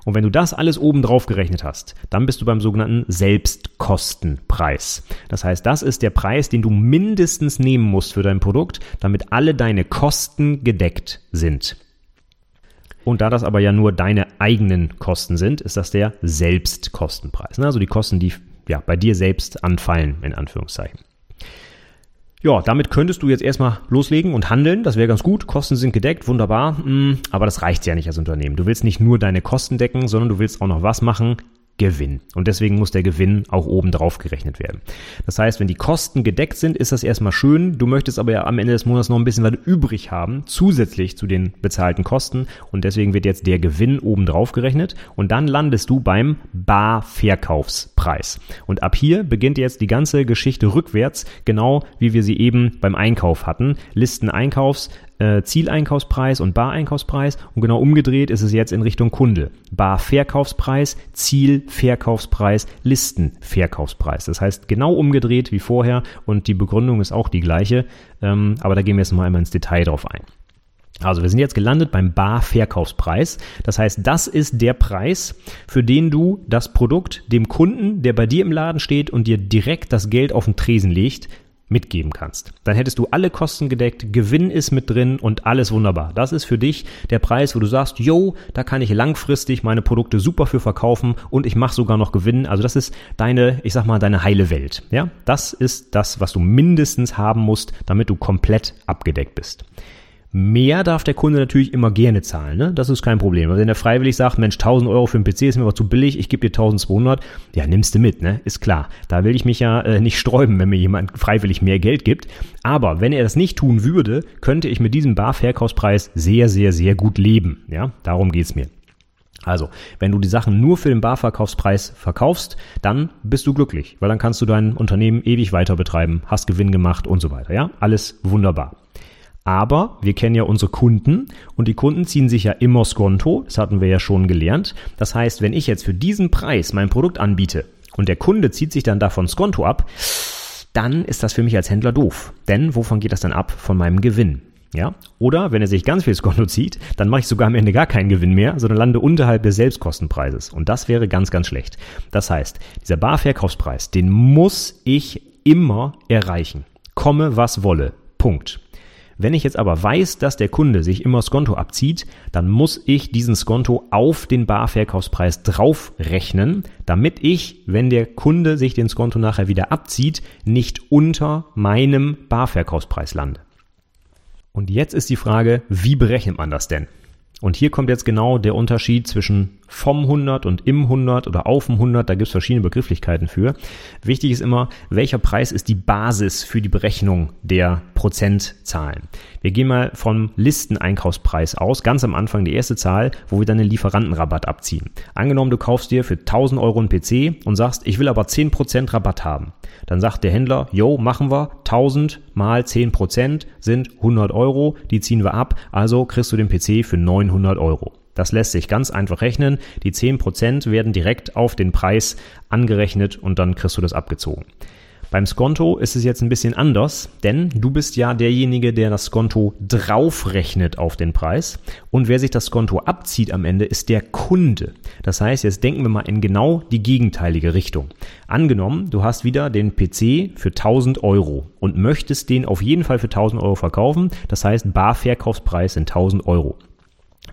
[0.06, 5.04] Und wenn du das alles oben drauf gerechnet hast, dann bist du beim sogenannten Selbstkostenpreis.
[5.28, 9.32] Das heißt, das ist der Preis, den du mindestens nehmen musst für dein Produkt, damit
[9.32, 11.78] alle deine Kosten gedeckt sind.
[13.06, 17.60] Und da das aber ja nur deine eigenen Kosten sind, ist das der Selbstkostenpreis.
[17.60, 18.34] Also die Kosten, die
[18.68, 21.00] ja, bei dir selbst anfallen, in Anführungszeichen.
[22.42, 24.84] Ja, damit könntest du jetzt erstmal loslegen und handeln.
[24.84, 25.46] Das wäre ganz gut.
[25.46, 26.78] Kosten sind gedeckt, wunderbar.
[26.78, 28.56] Hm, aber das reicht ja nicht als Unternehmen.
[28.56, 31.36] Du willst nicht nur deine Kosten decken, sondern du willst auch noch was machen?
[31.80, 32.20] Gewinn.
[32.36, 34.82] Und deswegen muss der Gewinn auch oben drauf gerechnet werden.
[35.26, 37.80] Das heißt, wenn die Kosten gedeckt sind, ist das erstmal schön.
[37.80, 41.18] Du möchtest aber ja am Ende des Monats noch ein bisschen was übrig haben, zusätzlich
[41.18, 42.48] zu den bezahlten Kosten.
[42.72, 44.94] Und deswegen wird jetzt der Gewinn oben drauf gerechnet.
[45.16, 48.40] Und dann landest du beim Barverkaufspreis.
[48.68, 52.94] Und ab hier beginnt jetzt die ganze Geschichte rückwärts, genau wie wir sie eben beim
[52.94, 53.78] Einkauf hatten.
[53.94, 54.90] Listen Einkaufs,
[55.20, 59.52] äh, Zieleinkaufspreis und Bareinkaufspreis und genau umgedreht ist es jetzt in Richtung Kunde.
[59.72, 64.26] Barverkaufspreis, Zielverkaufspreis, Listenverkaufspreis.
[64.26, 67.86] Das heißt genau umgedreht wie vorher und die Begründung ist auch die gleiche,
[68.22, 70.22] ähm, aber da gehen wir jetzt mal einmal ins Detail drauf ein.
[71.02, 73.38] Also wir sind jetzt gelandet beim Barverkaufspreis.
[73.64, 75.36] Das heißt, das ist der Preis,
[75.68, 79.38] für den du das Produkt dem Kunden, der bei dir im Laden steht und dir
[79.38, 81.30] direkt das Geld auf den Tresen legt,
[81.70, 82.54] mitgeben kannst.
[82.64, 86.12] Dann hättest du alle Kosten gedeckt, Gewinn ist mit drin und alles wunderbar.
[86.14, 89.82] Das ist für dich der Preis, wo du sagst, yo, da kann ich langfristig meine
[89.82, 92.46] Produkte super für verkaufen und ich mache sogar noch Gewinn.
[92.46, 94.84] Also das ist deine, ich sag mal, deine heile Welt.
[94.92, 99.66] Ja, das ist das, was du mindestens haben musst, damit du komplett abgedeckt bist.
[100.32, 102.72] Mehr darf der Kunde natürlich immer gerne zahlen, ne?
[102.72, 103.50] Das ist kein Problem.
[103.50, 105.90] Also wenn er freiwillig sagt, Mensch, 1000 Euro für einen PC ist mir aber zu
[105.90, 107.20] billig, ich gebe dir 1200,
[107.56, 108.40] ja, nimmst du mit, ne?
[108.46, 108.90] Ist klar.
[109.08, 112.28] Da will ich mich ja äh, nicht sträuben, wenn mir jemand freiwillig mehr Geld gibt.
[112.62, 116.94] Aber wenn er das nicht tun würde, könnte ich mit diesem Barverkaufspreis sehr, sehr, sehr
[116.94, 117.92] gut leben, ja?
[118.04, 118.68] Darum geht's mir.
[119.44, 124.10] Also, wenn du die Sachen nur für den Barverkaufspreis verkaufst, dann bist du glücklich, weil
[124.10, 127.72] dann kannst du dein Unternehmen ewig weiter betreiben, hast Gewinn gemacht und so weiter, ja?
[127.80, 128.76] Alles wunderbar.
[129.44, 133.44] Aber wir kennen ja unsere Kunden und die Kunden ziehen sich ja immer Skonto.
[133.46, 134.76] Das hatten wir ja schon gelernt.
[134.98, 138.72] Das heißt, wenn ich jetzt für diesen Preis mein Produkt anbiete und der Kunde zieht
[138.72, 139.90] sich dann davon Skonto ab,
[140.74, 142.34] dann ist das für mich als Händler doof.
[142.48, 143.52] Denn wovon geht das dann ab?
[143.52, 144.42] Von meinem Gewinn.
[144.74, 144.94] Ja?
[145.18, 147.88] Oder wenn er sich ganz viel Skonto zieht, dann mache ich sogar am Ende gar
[147.88, 150.50] keinen Gewinn mehr, sondern lande unterhalb des Selbstkostenpreises.
[150.50, 151.78] Und das wäre ganz, ganz schlecht.
[152.12, 156.66] Das heißt, dieser Barverkaufspreis, den muss ich immer erreichen.
[156.94, 157.94] Komme, was wolle.
[158.18, 158.60] Punkt.
[159.22, 163.12] Wenn ich jetzt aber weiß, dass der Kunde sich immer Skonto abzieht, dann muss ich
[163.12, 169.50] diesen Skonto auf den Barverkaufspreis draufrechnen, damit ich, wenn der Kunde sich den Skonto nachher
[169.50, 173.42] wieder abzieht, nicht unter meinem Barverkaufspreis lande.
[174.54, 176.88] Und jetzt ist die Frage, wie berechnet man das denn?
[177.42, 181.68] Und hier kommt jetzt genau der Unterschied zwischen vom 100 und im 100 oder auf
[181.68, 182.10] dem 100.
[182.10, 183.54] Da gibt es verschiedene Begrifflichkeiten für.
[184.04, 189.04] Wichtig ist immer, welcher Preis ist die Basis für die Berechnung der Prozentzahlen.
[189.42, 193.58] Wir gehen mal vom Listeneinkaufspreis aus, ganz am Anfang die erste Zahl, wo wir dann
[193.58, 194.90] den Lieferantenrabatt abziehen.
[195.14, 198.94] Angenommen, du kaufst dir für 1000 Euro einen PC und sagst, ich will aber 10%
[198.94, 199.54] Rabatt haben.
[199.86, 205.24] Dann sagt der Händler, yo, machen wir, 1000 mal 10% sind 100 Euro, die ziehen
[205.24, 207.94] wir ab, also kriegst du den PC für 900 Euro.
[208.16, 209.60] Das lässt sich ganz einfach rechnen.
[209.84, 212.18] Die 10% werden direkt auf den Preis
[212.50, 214.46] angerechnet und dann kriegst du das abgezogen.
[215.12, 219.06] Beim Skonto ist es jetzt ein bisschen anders, denn du bist ja derjenige, der das
[219.06, 221.58] Skonto draufrechnet auf den Preis.
[221.90, 224.74] Und wer sich das Skonto abzieht am Ende, ist der Kunde.
[225.02, 227.88] Das heißt, jetzt denken wir mal in genau die gegenteilige Richtung.
[228.28, 233.00] Angenommen, du hast wieder den PC für 1000 Euro und möchtest den auf jeden Fall
[233.00, 234.12] für 1000 Euro verkaufen.
[234.28, 236.56] Das heißt, Barverkaufspreis sind 1000 Euro.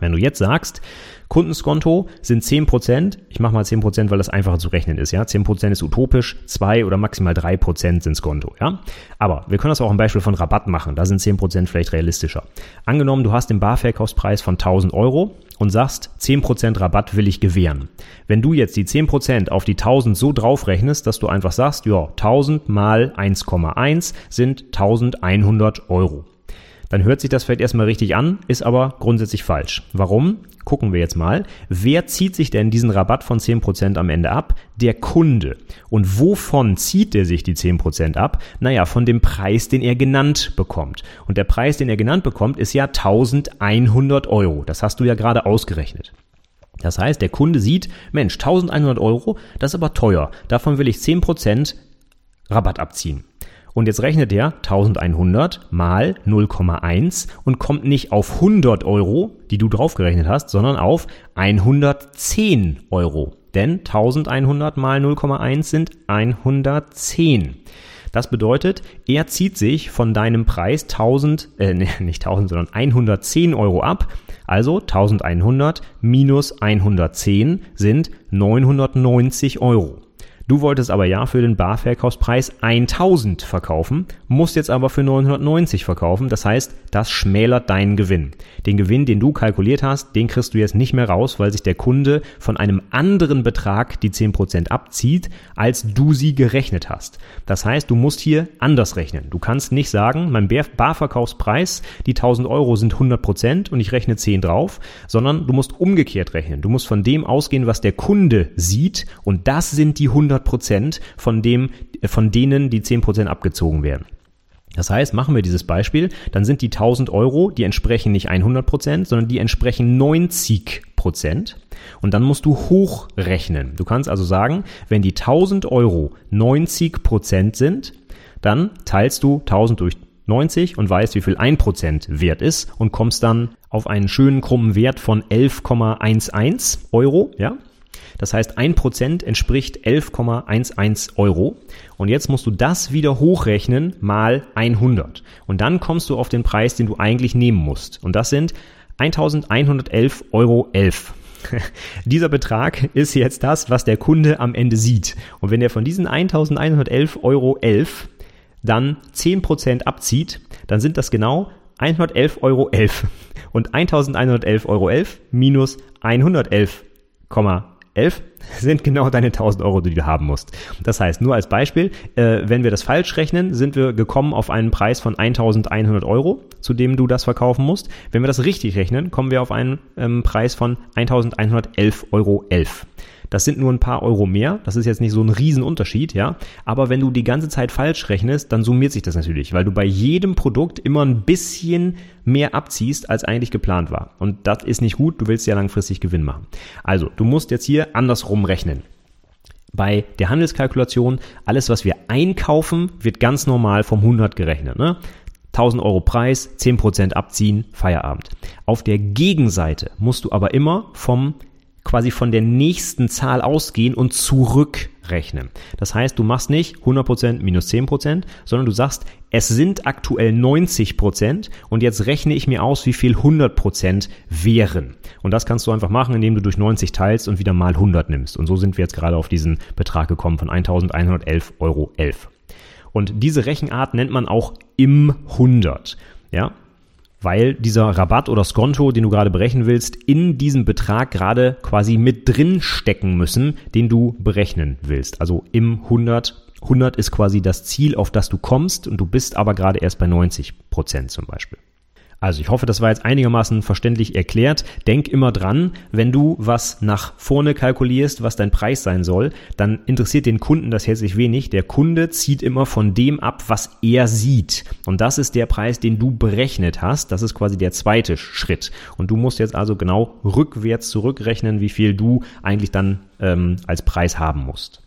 [0.00, 0.80] Wenn du jetzt sagst,
[1.28, 3.18] Kundenskonto sind 10%.
[3.28, 5.10] Ich mache mal 10%, weil das einfacher zu rechnen ist.
[5.10, 8.54] Ja, 10% ist utopisch, 2 oder maximal 3% sind Skonto.
[8.60, 8.80] Ja,
[9.18, 10.94] aber wir können das auch ein Beispiel von Rabatt machen.
[10.94, 12.44] Da sind 10% vielleicht realistischer.
[12.84, 17.88] Angenommen, du hast den Barverkaufspreis von 1000 Euro und sagst, 10% Rabatt will ich gewähren.
[18.26, 22.08] Wenn du jetzt die 10% auf die 1000 so draufrechnest, dass du einfach sagst, ja,
[22.08, 26.24] 1000 mal 1,1 sind 1100 Euro
[26.88, 29.82] dann hört sich das vielleicht erstmal richtig an, ist aber grundsätzlich falsch.
[29.92, 30.38] Warum?
[30.64, 31.44] Gucken wir jetzt mal.
[31.68, 34.54] Wer zieht sich denn diesen Rabatt von 10% am Ende ab?
[34.74, 35.56] Der Kunde.
[35.90, 38.42] Und wovon zieht er sich die 10% ab?
[38.58, 41.04] Naja, von dem Preis, den er genannt bekommt.
[41.28, 44.64] Und der Preis, den er genannt bekommt, ist ja 1100 Euro.
[44.64, 46.12] Das hast du ja gerade ausgerechnet.
[46.80, 50.30] Das heißt, der Kunde sieht, Mensch, 1100 Euro, das ist aber teuer.
[50.48, 51.74] Davon will ich 10%
[52.50, 53.24] Rabatt abziehen.
[53.76, 59.68] Und jetzt rechnet er 1100 mal 0,1 und kommt nicht auf 100 Euro, die du
[59.68, 63.36] draufgerechnet hast, sondern auf 110 Euro.
[63.54, 67.56] Denn 1100 mal 0,1 sind 110.
[68.12, 73.82] Das bedeutet, er zieht sich von deinem Preis 1000, äh, nicht 1000, sondern 110 Euro
[73.82, 74.08] ab.
[74.46, 80.05] Also 1100 minus 110 sind 990 Euro.
[80.48, 86.28] Du wolltest aber ja für den Barverkaufspreis 1000 verkaufen, musst jetzt aber für 990 verkaufen.
[86.28, 88.30] Das heißt, das schmälert deinen Gewinn.
[88.64, 91.64] Den Gewinn, den du kalkuliert hast, den kriegst du jetzt nicht mehr raus, weil sich
[91.64, 97.18] der Kunde von einem anderen Betrag die 10% abzieht, als du sie gerechnet hast.
[97.44, 99.26] Das heißt, du musst hier anders rechnen.
[99.30, 104.42] Du kannst nicht sagen, mein Barverkaufspreis, die 1000 Euro sind 100% und ich rechne 10
[104.42, 104.78] drauf,
[105.08, 106.60] sondern du musst umgekehrt rechnen.
[106.60, 111.00] Du musst von dem ausgehen, was der Kunde sieht und das sind die 100 Prozent
[111.16, 111.70] von dem,
[112.04, 114.06] von denen die 10 Prozent abgezogen werden.
[114.74, 118.64] Das heißt, machen wir dieses Beispiel, dann sind die 1000 Euro, die entsprechen nicht 100
[118.66, 121.58] Prozent, sondern die entsprechen 90 Prozent.
[122.02, 123.74] Und dann musst du hochrechnen.
[123.76, 127.94] Du kannst also sagen, wenn die 1000 Euro 90 Prozent sind,
[128.42, 129.96] dann teilst du 1000 durch
[130.26, 134.74] 90 und weißt, wie viel 1% wert ist und kommst dann auf einen schönen krummen
[134.74, 137.56] Wert von 11,11 Euro, ja?
[138.18, 141.56] Das heißt, 1% entspricht 11,11 Euro.
[141.96, 145.22] Und jetzt musst du das wieder hochrechnen mal 100.
[145.46, 148.02] Und dann kommst du auf den Preis, den du eigentlich nehmen musst.
[148.02, 148.54] Und das sind
[148.98, 150.68] 1111,11 Euro.
[152.04, 155.16] Dieser Betrag ist jetzt das, was der Kunde am Ende sieht.
[155.40, 157.58] Und wenn er von diesen 1111,11 Euro
[158.62, 162.70] dann 10% abzieht, dann sind das genau 111,11 Euro.
[163.52, 164.90] Und 1111,11 Euro
[165.30, 167.75] minus 111,11
[168.58, 170.52] sind genau deine 1000 Euro, die du haben musst.
[170.82, 174.50] Das heißt, nur als Beispiel, äh, wenn wir das falsch rechnen, sind wir gekommen auf
[174.50, 177.88] einen Preis von 1100 Euro, zu dem du das verkaufen musst.
[178.12, 182.44] Wenn wir das richtig rechnen, kommen wir auf einen ähm, Preis von 1111,11 Euro.
[183.30, 184.60] Das sind nur ein paar Euro mehr.
[184.64, 186.36] Das ist jetzt nicht so ein Riesenunterschied, ja.
[186.64, 189.72] Aber wenn du die ganze Zeit falsch rechnest, dann summiert sich das natürlich, weil du
[189.72, 194.10] bei jedem Produkt immer ein bisschen mehr abziehst, als eigentlich geplant war.
[194.18, 195.20] Und das ist nicht gut.
[195.20, 196.46] Du willst ja langfristig Gewinn machen.
[196.84, 198.82] Also, du musst jetzt hier andersrum rechnen.
[199.72, 204.78] Bei der Handelskalkulation, alles, was wir einkaufen, wird ganz normal vom 100 gerechnet.
[204.78, 204.96] Ne?
[205.52, 208.30] 1000 Euro Preis, 10% abziehen, Feierabend.
[208.66, 211.34] Auf der Gegenseite musst du aber immer vom
[211.86, 215.50] quasi von der nächsten Zahl ausgehen und zurückrechnen.
[215.78, 221.48] Das heißt, du machst nicht 100% minus 10%, sondern du sagst, es sind aktuell 90%
[221.68, 224.96] und jetzt rechne ich mir aus, wie viel 100% wären.
[225.22, 228.10] Und das kannst du einfach machen, indem du durch 90 teilst und wieder mal 100
[228.10, 228.36] nimmst.
[228.36, 231.92] Und so sind wir jetzt gerade auf diesen Betrag gekommen von 1111,11 Euro.
[232.92, 235.96] Und diese Rechenart nennt man auch im 100.
[236.32, 236.52] Ja,
[237.26, 241.96] weil dieser Rabatt oder Skonto, den du gerade berechnen willst, in diesem Betrag gerade quasi
[241.96, 245.20] mit drin stecken müssen, den du berechnen willst.
[245.20, 246.46] Also im 100.
[246.62, 249.98] 100 ist quasi das Ziel, auf das du kommst und du bist aber gerade erst
[249.98, 251.58] bei 90 Prozent zum Beispiel.
[252.18, 254.64] Also ich hoffe, das war jetzt einigermaßen verständlich erklärt.
[254.86, 259.80] Denk immer dran, wenn du was nach vorne kalkulierst, was dein Preis sein soll, dann
[259.86, 261.50] interessiert den Kunden das herzlich wenig.
[261.50, 264.64] Der Kunde zieht immer von dem ab, was er sieht.
[264.86, 267.12] Und das ist der Preis, den du berechnet hast.
[267.12, 268.72] Das ist quasi der zweite Schritt.
[268.96, 273.82] Und du musst jetzt also genau rückwärts zurückrechnen, wie viel du eigentlich dann ähm, als
[273.82, 274.85] Preis haben musst.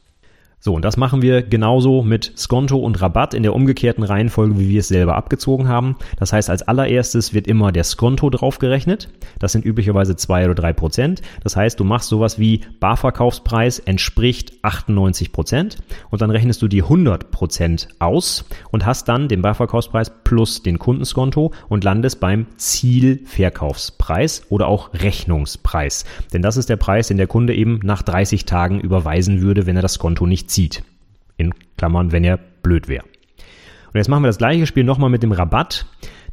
[0.62, 4.67] So, und das machen wir genauso mit Skonto und Rabatt in der umgekehrten Reihenfolge, wie
[4.67, 5.95] wir es selber abgezogen haben.
[6.17, 9.08] Das heißt, als allererstes wird immer der Skonto draufgerechnet.
[9.39, 11.22] Das sind üblicherweise zwei oder drei Prozent.
[11.43, 15.78] Das heißt, du machst sowas wie Barverkaufspreis entspricht 98 Prozent
[16.10, 20.78] und dann rechnest du die 100 Prozent aus und hast dann den Barverkaufspreis plus den
[20.78, 26.04] Kundenskonto und landest beim Zielverkaufspreis oder auch Rechnungspreis.
[26.34, 29.78] Denn das ist der Preis, den der Kunde eben nach 30 Tagen überweisen würde, wenn
[29.78, 30.84] er das Konto nicht zieht.
[31.38, 33.04] In Klammern, wenn er blöd wäre.
[33.06, 35.86] Und jetzt machen wir das gleiche Spiel nochmal mit dem Rabatt,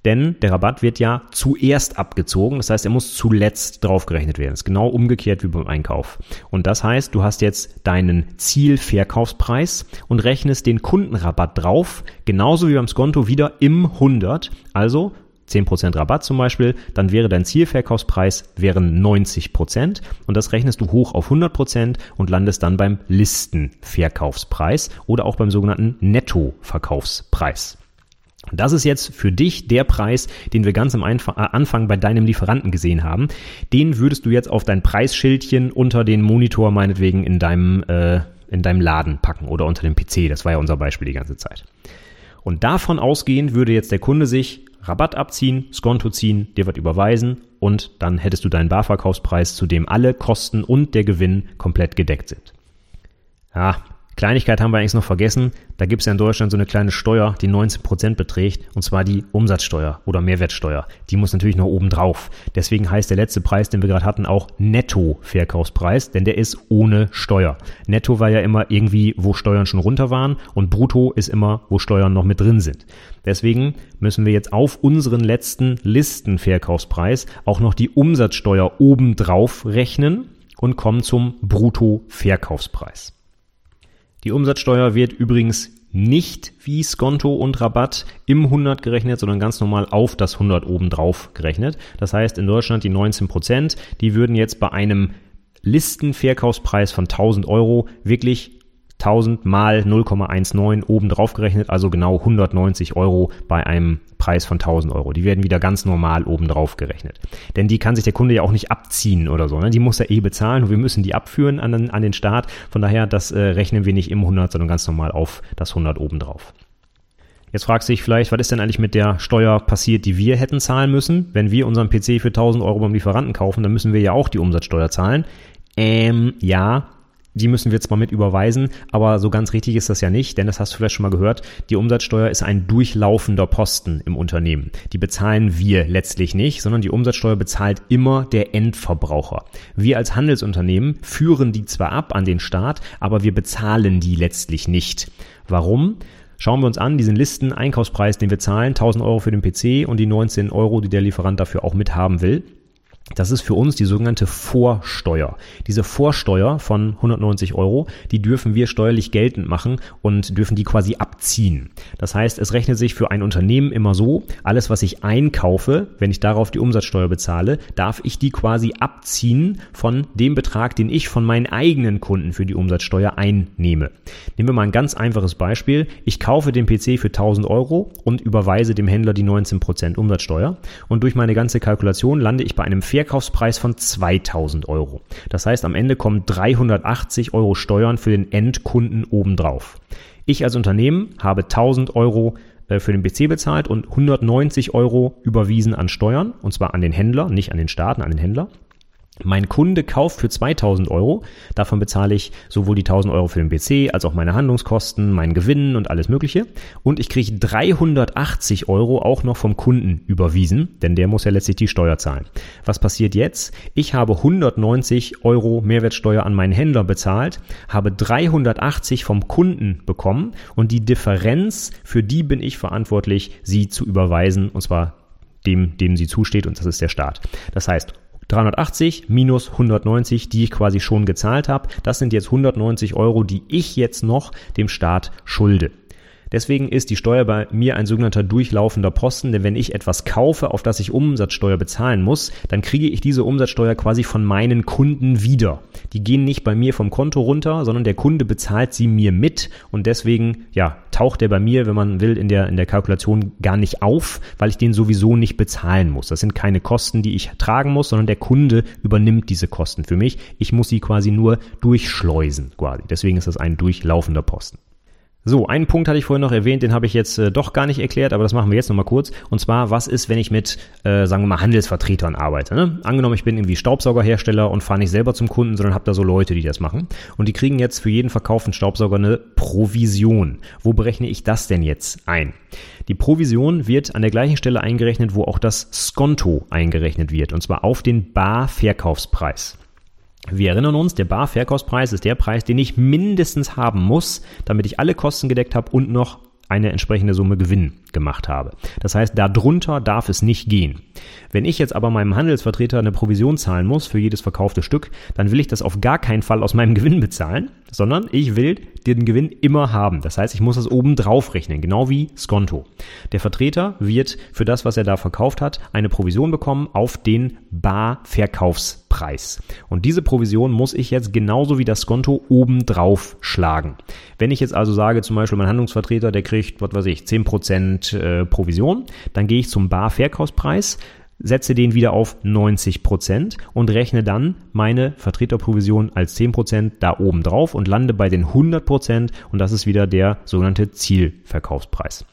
[0.05, 4.51] denn der Rabatt wird ja zuerst abgezogen, das heißt, er muss zuletzt draufgerechnet werden.
[4.51, 6.19] Das ist genau umgekehrt wie beim Einkauf.
[6.51, 12.75] Und das heißt, du hast jetzt deinen Zielverkaufspreis und rechnest den Kundenrabatt drauf, genauso wie
[12.75, 14.51] beim Skonto wieder im 100.
[14.75, 15.13] Also
[15.49, 21.15] 10% Rabatt zum Beispiel, dann wäre dein Zielverkaufspreis wären 90% und das rechnest du hoch
[21.15, 27.79] auf 100% und landest dann beim Listenverkaufspreis oder auch beim sogenannten Nettoverkaufspreis.
[28.53, 32.27] Das ist jetzt für dich der Preis, den wir ganz am äh, Anfang bei deinem
[32.27, 33.29] Lieferanten gesehen haben.
[33.73, 38.63] Den würdest du jetzt auf dein Preisschildchen unter den Monitor meinetwegen in deinem, äh, in
[38.63, 40.29] deinem Laden packen oder unter dem PC.
[40.29, 41.65] Das war ja unser Beispiel die ganze Zeit.
[42.43, 47.43] Und davon ausgehend würde jetzt der Kunde sich Rabatt abziehen, Skonto ziehen, dir wird überweisen
[47.59, 52.29] und dann hättest du deinen Barverkaufspreis, zu dem alle Kosten und der Gewinn komplett gedeckt
[52.29, 52.53] sind.
[53.55, 53.83] Ja,
[54.17, 55.51] Kleinigkeit haben wir eigentlich noch vergessen.
[55.77, 59.05] Da gibt es ja in Deutschland so eine kleine Steuer, die 19% beträgt, und zwar
[59.05, 60.89] die Umsatzsteuer oder Mehrwertsteuer.
[61.11, 62.31] Die muss natürlich noch oben drauf.
[62.55, 67.09] Deswegen heißt der letzte Preis, den wir gerade hatten, auch Netto-Verkaufspreis, denn der ist ohne
[67.11, 67.59] Steuer.
[67.87, 71.79] Netto war ja immer irgendwie, wo Steuern schon runter waren und Brutto ist immer, wo
[71.79, 72.87] Steuern noch mit drin sind.
[73.27, 80.77] Deswegen müssen wir jetzt auf unseren letzten Listenverkaufspreis auch noch die Umsatzsteuer obendrauf rechnen und
[80.77, 83.16] kommen zum Brutto-Verkaufspreis.
[84.27, 89.87] Die Umsatzsteuer wird übrigens nicht wie Skonto und Rabatt im 100 gerechnet, sondern ganz normal
[89.89, 91.79] auf das 100 obendrauf gerechnet.
[91.99, 95.13] Das heißt, in Deutschland die 19 Prozent, die würden jetzt bei einem
[95.63, 98.56] Listenverkaufspreis von 1000 Euro wirklich
[98.99, 104.93] 1000 mal 0,19 oben drauf gerechnet, also genau 190 Euro bei einem Preis von 1000
[104.93, 105.13] Euro.
[105.13, 107.21] Die werden wieder ganz normal oben drauf gerechnet.
[107.57, 109.61] Denn die kann sich der Kunde ja auch nicht abziehen oder so.
[109.61, 109.71] Ne?
[109.71, 112.51] Die muss er eh bezahlen und wir müssen die abführen an den, an den Staat.
[112.71, 115.99] Von daher, das äh, rechnen wir nicht im 100, sondern ganz normal auf das 100
[115.99, 116.55] oben drauf.
[117.53, 120.37] Jetzt fragst du dich vielleicht, was ist denn eigentlich mit der Steuer passiert, die wir
[120.37, 121.31] hätten zahlen müssen?
[121.33, 124.29] Wenn wir unseren PC für 1000 Euro beim Lieferanten kaufen, dann müssen wir ja auch
[124.29, 125.25] die Umsatzsteuer zahlen.
[125.77, 126.89] Ähm, ja,
[127.37, 130.47] die müssen wir zwar mit überweisen, aber so ganz richtig ist das ja nicht, denn
[130.47, 134.71] das hast du vielleicht schon mal gehört, die Umsatzsteuer ist ein durchlaufender Posten im Unternehmen.
[134.93, 139.45] Die bezahlen wir letztlich nicht, sondern die Umsatzsteuer bezahlt immer der Endverbraucher.
[139.77, 144.67] Wir als Handelsunternehmen führen die zwar ab an den Staat, aber wir bezahlen die letztlich
[144.67, 145.11] nicht.
[145.47, 145.97] Warum?
[146.39, 149.89] Schauen wir uns an, diesen Listen Einkaufspreis, den wir zahlen, 1000 Euro für den PC
[149.89, 152.45] und die 19 Euro, die der Lieferant dafür auch mithaben will.
[153.15, 155.37] Das ist für uns die sogenannte Vorsteuer.
[155.69, 160.97] Diese Vorsteuer von 190 Euro, die dürfen wir steuerlich geltend machen und dürfen die quasi
[160.97, 161.71] abziehen.
[161.99, 166.11] Das heißt, es rechnet sich für ein Unternehmen immer so, alles was ich einkaufe, wenn
[166.11, 171.09] ich darauf die Umsatzsteuer bezahle, darf ich die quasi abziehen von dem Betrag, den ich
[171.09, 173.93] von meinen eigenen Kunden für die Umsatzsteuer einnehme.
[174.37, 175.87] Nehmen wir mal ein ganz einfaches Beispiel.
[176.05, 180.57] Ich kaufe den PC für 1000 Euro und überweise dem Händler die 19% Umsatzsteuer
[180.89, 185.01] und durch meine ganze Kalkulation lande ich bei einem Verkaufspreis von 2000 Euro.
[185.29, 189.79] Das heißt, am Ende kommen 380 Euro Steuern für den Endkunden obendrauf.
[190.25, 192.35] Ich als Unternehmen habe 1000 Euro
[192.69, 196.93] äh, für den PC bezahlt und 190 Euro überwiesen an Steuern, und zwar an den
[196.93, 198.49] Händler, nicht an den Staaten, an den Händler.
[199.25, 201.25] Mein Kunde kauft für 2000 Euro.
[201.55, 205.33] Davon bezahle ich sowohl die 1000 Euro für den PC als auch meine Handlungskosten, meinen
[205.33, 206.47] Gewinn und alles Mögliche.
[206.83, 211.57] Und ich kriege 380 Euro auch noch vom Kunden überwiesen, denn der muss ja letztlich
[211.57, 212.27] die Steuer zahlen.
[212.65, 213.55] Was passiert jetzt?
[213.75, 220.73] Ich habe 190 Euro Mehrwertsteuer an meinen Händler bezahlt, habe 380 vom Kunden bekommen und
[220.73, 224.95] die Differenz, für die bin ich verantwortlich, sie zu überweisen und zwar
[225.47, 227.21] dem, dem sie zusteht und das ist der Staat.
[227.53, 227.95] Das heißt,
[228.29, 231.69] 380 minus 190, die ich quasi schon gezahlt habe.
[231.83, 235.71] Das sind jetzt 190 Euro, die ich jetzt noch dem Staat schulde.
[236.33, 240.51] Deswegen ist die Steuer bei mir ein sogenannter durchlaufender Posten, denn wenn ich etwas kaufe,
[240.51, 245.23] auf das ich Umsatzsteuer bezahlen muss, dann kriege ich diese Umsatzsteuer quasi von meinen Kunden
[245.23, 245.63] wieder.
[245.93, 249.51] Die gehen nicht bei mir vom Konto runter, sondern der Kunde bezahlt sie mir mit
[249.71, 253.33] und deswegen, ja, taucht der bei mir, wenn man will, in der, in der Kalkulation
[253.43, 256.09] gar nicht auf, weil ich den sowieso nicht bezahlen muss.
[256.09, 259.97] Das sind keine Kosten, die ich tragen muss, sondern der Kunde übernimmt diese Kosten für
[259.97, 260.19] mich.
[260.39, 262.83] Ich muss sie quasi nur durchschleusen, quasi.
[262.89, 264.59] Deswegen ist das ein durchlaufender Posten.
[265.29, 267.67] So, einen Punkt hatte ich vorhin noch erwähnt, den habe ich jetzt äh, doch gar
[267.67, 269.11] nicht erklärt, aber das machen wir jetzt nochmal kurz.
[269.29, 272.55] Und zwar, was ist, wenn ich mit, äh, sagen wir mal, Handelsvertretern arbeite?
[272.55, 272.79] Ne?
[272.85, 276.05] Angenommen, ich bin irgendwie Staubsaugerhersteller und fahre nicht selber zum Kunden, sondern habe da so
[276.05, 276.87] Leute, die das machen.
[277.17, 280.39] Und die kriegen jetzt für jeden verkauften Staubsauger eine Provision.
[280.63, 282.33] Wo berechne ich das denn jetzt ein?
[282.87, 287.43] Die Provision wird an der gleichen Stelle eingerechnet, wo auch das Skonto eingerechnet wird, und
[287.43, 289.59] zwar auf den Barverkaufspreis.
[290.31, 294.81] Wir erinnern uns, der Barverkaufspreis ist der Preis, den ich mindestens haben muss, damit ich
[294.81, 296.19] alle Kosten gedeckt habe und noch
[296.49, 298.53] eine entsprechende Summe Gewinn gemacht habe.
[298.81, 300.83] Das heißt, darunter darf es nicht gehen.
[301.33, 305.31] Wenn ich jetzt aber meinem Handelsvertreter eine Provision zahlen muss für jedes verkaufte Stück, dann
[305.31, 309.05] will ich das auf gar keinen Fall aus meinem Gewinn bezahlen, sondern ich will den
[309.05, 310.01] Gewinn immer haben.
[310.03, 312.65] Das heißt, ich muss das oben drauf rechnen, genau wie Skonto.
[313.13, 317.39] Der Vertreter wird für das, was er da verkauft hat, eine Provision bekommen auf den
[317.51, 319.43] Barverkaufspreis.
[319.69, 323.77] Und diese Provision muss ich jetzt genauso wie das Skonto oben drauf schlagen.
[324.19, 327.97] Wenn ich jetzt also sage, zum Beispiel mein Handlungsvertreter, der kriegt, was weiß ich, 10%
[327.97, 330.79] äh, Provision, dann gehe ich zum Barverkaufspreis,
[331.19, 336.99] setze den wieder auf 90 Prozent und rechne dann meine Vertreterprovision als 10 Prozent da
[336.99, 342.05] oben drauf und lande bei den 100 Prozent und das ist wieder der sogenannte Zielverkaufspreis.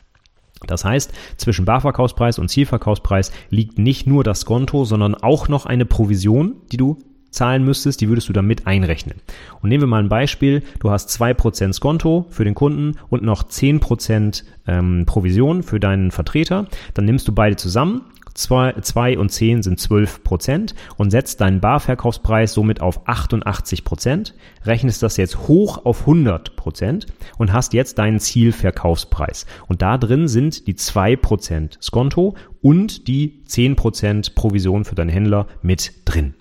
[0.67, 5.85] Das heißt, zwischen Barverkaufspreis und Zielverkaufspreis liegt nicht nur das Konto, sondern auch noch eine
[5.85, 6.99] Provision, die du
[7.33, 9.21] zahlen müsstest, die würdest du dann mit einrechnen.
[9.61, 13.43] Und nehmen wir mal ein Beispiel, du hast 2% Skonto für den Kunden und noch
[13.43, 18.01] 10% ähm, Provision für deinen Vertreter, dann nimmst du beide zusammen
[18.33, 24.33] 2, und 10 sind 12 Prozent und setzt deinen Barverkaufspreis somit auf 88 Prozent,
[24.65, 27.07] rechnest das jetzt hoch auf 100 Prozent
[27.37, 29.45] und hast jetzt deinen Zielverkaufspreis.
[29.67, 35.09] Und da drin sind die 2 Prozent Skonto und die 10 Prozent Provision für deinen
[35.09, 36.33] Händler mit drin.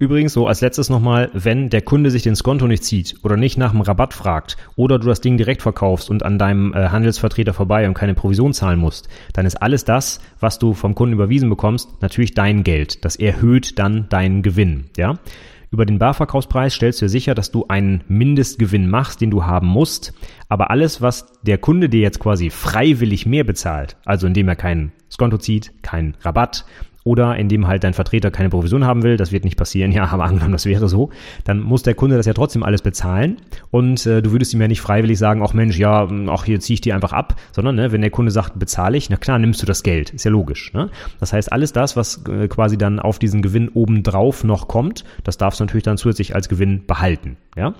[0.00, 3.58] Übrigens so als letztes nochmal, wenn der Kunde sich den Skonto nicht zieht oder nicht
[3.58, 7.52] nach dem Rabatt fragt oder du das Ding direkt verkaufst und an deinem äh, Handelsvertreter
[7.52, 11.50] vorbei und keine Provision zahlen musst, dann ist alles das, was du vom Kunden überwiesen
[11.50, 13.04] bekommst, natürlich dein Geld.
[13.04, 15.18] Das erhöht dann deinen Gewinn, ja.
[15.70, 19.66] Über den Barverkaufspreis stellst du dir sicher, dass du einen Mindestgewinn machst, den du haben
[19.66, 20.14] musst.
[20.48, 24.92] Aber alles, was der Kunde dir jetzt quasi freiwillig mehr bezahlt, also indem er keinen
[25.10, 26.64] Skonto zieht, keinen Rabatt,
[27.04, 30.24] oder indem halt dein Vertreter keine Provision haben will, das wird nicht passieren, ja, aber
[30.24, 31.10] angenommen, das wäre so,
[31.44, 33.38] dann muss der Kunde das ja trotzdem alles bezahlen
[33.70, 36.74] und äh, du würdest ihm ja nicht freiwillig sagen, ach Mensch, ja, ach hier ziehe
[36.74, 39.62] ich dir einfach ab, sondern ne, wenn der Kunde sagt, bezahle ich, na klar, nimmst
[39.62, 40.72] du das Geld, ist ja logisch.
[40.72, 40.90] Ne?
[41.20, 45.36] Das heißt, alles das, was äh, quasi dann auf diesen Gewinn obendrauf noch kommt, das
[45.36, 47.74] darfst du natürlich dann zusätzlich als Gewinn behalten, ja.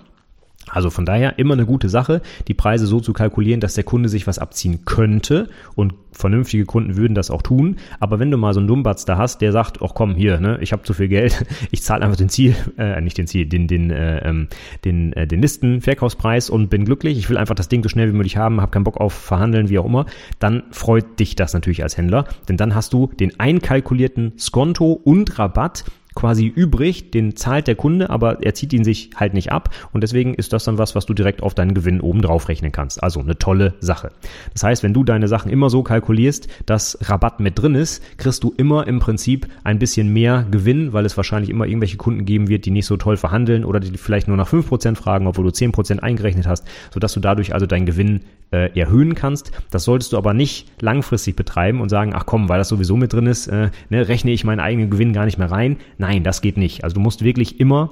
[0.70, 4.08] Also von daher immer eine gute Sache, die Preise so zu kalkulieren, dass der Kunde
[4.08, 7.76] sich was abziehen könnte und vernünftige Kunden würden das auch tun.
[8.00, 10.58] Aber wenn du mal so einen Dummbatz da hast, der sagt, ach komm, hier, ne,
[10.60, 13.68] ich habe zu viel Geld, ich zahle einfach den Ziel, äh, nicht den Ziel, den,
[13.68, 14.48] den, äh, ähm,
[14.84, 18.16] den, äh, den Listenverkaufspreis und bin glücklich, ich will einfach das Ding so schnell wie
[18.16, 20.06] möglich haben, habe keinen Bock auf Verhandeln, wie auch immer,
[20.38, 25.38] dann freut dich das natürlich als Händler, denn dann hast du den einkalkulierten Skonto und
[25.38, 25.84] Rabatt
[26.18, 30.02] quasi übrig, den zahlt der Kunde, aber er zieht ihn sich halt nicht ab und
[30.02, 33.00] deswegen ist das dann was, was du direkt auf deinen Gewinn oben drauf rechnen kannst.
[33.04, 34.10] Also eine tolle Sache.
[34.52, 38.42] Das heißt, wenn du deine Sachen immer so kalkulierst, dass Rabatt mit drin ist, kriegst
[38.42, 42.48] du immer im Prinzip ein bisschen mehr Gewinn, weil es wahrscheinlich immer irgendwelche Kunden geben
[42.48, 45.50] wird, die nicht so toll verhandeln oder die vielleicht nur nach 5% fragen, obwohl du
[45.50, 49.52] 10% eingerechnet hast, sodass du dadurch also deinen Gewinn äh, erhöhen kannst.
[49.70, 53.12] Das solltest du aber nicht langfristig betreiben und sagen, ach komm, weil das sowieso mit
[53.12, 55.76] drin ist, äh, ne, rechne ich meinen eigenen Gewinn gar nicht mehr rein.
[55.98, 56.84] Nein, das geht nicht.
[56.84, 57.90] Also du musst wirklich immer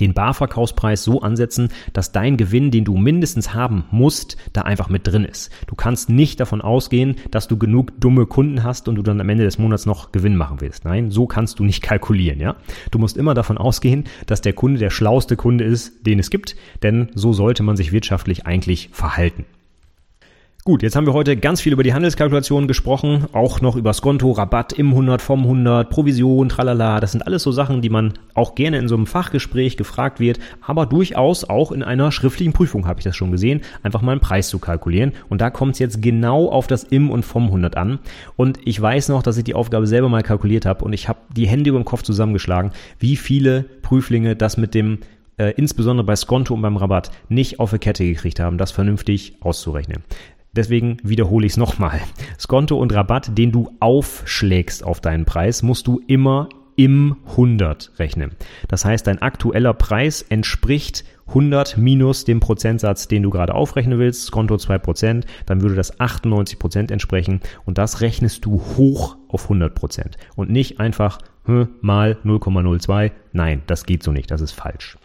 [0.00, 5.06] den Barverkaufspreis so ansetzen, dass dein Gewinn, den du mindestens haben musst, da einfach mit
[5.06, 5.50] drin ist.
[5.66, 9.28] Du kannst nicht davon ausgehen, dass du genug dumme Kunden hast und du dann am
[9.28, 10.84] Ende des Monats noch Gewinn machen willst.
[10.84, 12.56] Nein, so kannst du nicht kalkulieren, ja?
[12.90, 16.56] Du musst immer davon ausgehen, dass der Kunde der schlauste Kunde ist, den es gibt,
[16.82, 19.44] denn so sollte man sich wirtschaftlich eigentlich verhalten.
[20.64, 24.30] Gut, jetzt haben wir heute ganz viel über die Handelskalkulation gesprochen, auch noch über Skonto,
[24.30, 27.00] Rabatt im 100, vom 100, Provision, tralala.
[27.00, 30.38] Das sind alles so Sachen, die man auch gerne in so einem Fachgespräch gefragt wird,
[30.64, 34.20] aber durchaus auch in einer schriftlichen Prüfung habe ich das schon gesehen, einfach mal einen
[34.20, 35.14] Preis zu kalkulieren.
[35.28, 37.98] Und da kommt es jetzt genau auf das im und vom 100 an.
[38.36, 41.18] Und ich weiß noch, dass ich die Aufgabe selber mal kalkuliert habe und ich habe
[41.36, 44.98] die Hände über dem Kopf zusammengeschlagen, wie viele Prüflinge das mit dem
[45.38, 49.34] äh, insbesondere bei Skonto und beim Rabatt nicht auf die Kette gekriegt haben, das vernünftig
[49.40, 50.04] auszurechnen.
[50.54, 52.00] Deswegen wiederhole ich es nochmal.
[52.38, 58.32] Skonto und Rabatt, den du aufschlägst auf deinen Preis, musst du immer im 100 rechnen.
[58.68, 64.26] Das heißt, dein aktueller Preis entspricht 100 minus dem Prozentsatz, den du gerade aufrechnen willst,
[64.26, 70.50] Skonto 2%, dann würde das 98% entsprechen und das rechnest du hoch auf 100% und
[70.50, 73.12] nicht einfach hm, mal 0,02.
[73.32, 74.98] Nein, das geht so nicht, das ist falsch.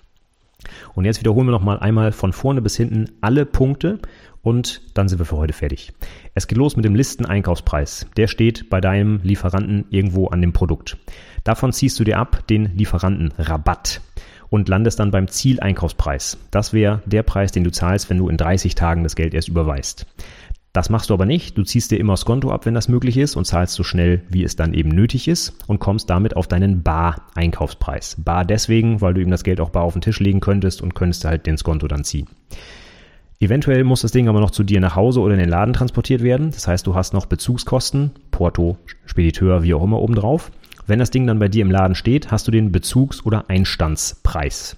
[0.96, 4.00] Und jetzt wiederholen wir nochmal einmal von vorne bis hinten alle Punkte
[4.48, 5.92] und dann sind wir für heute fertig.
[6.34, 8.08] Es geht los mit dem Listeneinkaufspreis.
[8.16, 10.96] Der steht bei deinem Lieferanten irgendwo an dem Produkt.
[11.44, 14.00] Davon ziehst du dir ab den Lieferantenrabatt
[14.48, 16.38] und landest dann beim Zieleinkaufspreis.
[16.50, 19.50] Das wäre der Preis, den du zahlst, wenn du in 30 Tagen das Geld erst
[19.50, 20.06] überweist.
[20.72, 21.58] Das machst du aber nicht.
[21.58, 24.22] Du ziehst dir immer das Konto ab, wenn das möglich ist und zahlst so schnell,
[24.30, 28.16] wie es dann eben nötig ist und kommst damit auf deinen Bar-Einkaufspreis.
[28.24, 30.96] Bar deswegen, weil du ihm das Geld auch bar auf den Tisch legen könntest und
[30.96, 32.30] könntest halt den Skonto dann ziehen.
[33.40, 36.24] Eventuell muss das Ding aber noch zu dir nach Hause oder in den Laden transportiert
[36.24, 36.50] werden.
[36.50, 40.52] Das heißt, du hast noch Bezugskosten, Porto, Spediteur, wie auch immer obendrauf.
[40.88, 44.76] Wenn das Ding dann bei dir im Laden steht, hast du den Bezugs- oder Einstandspreis.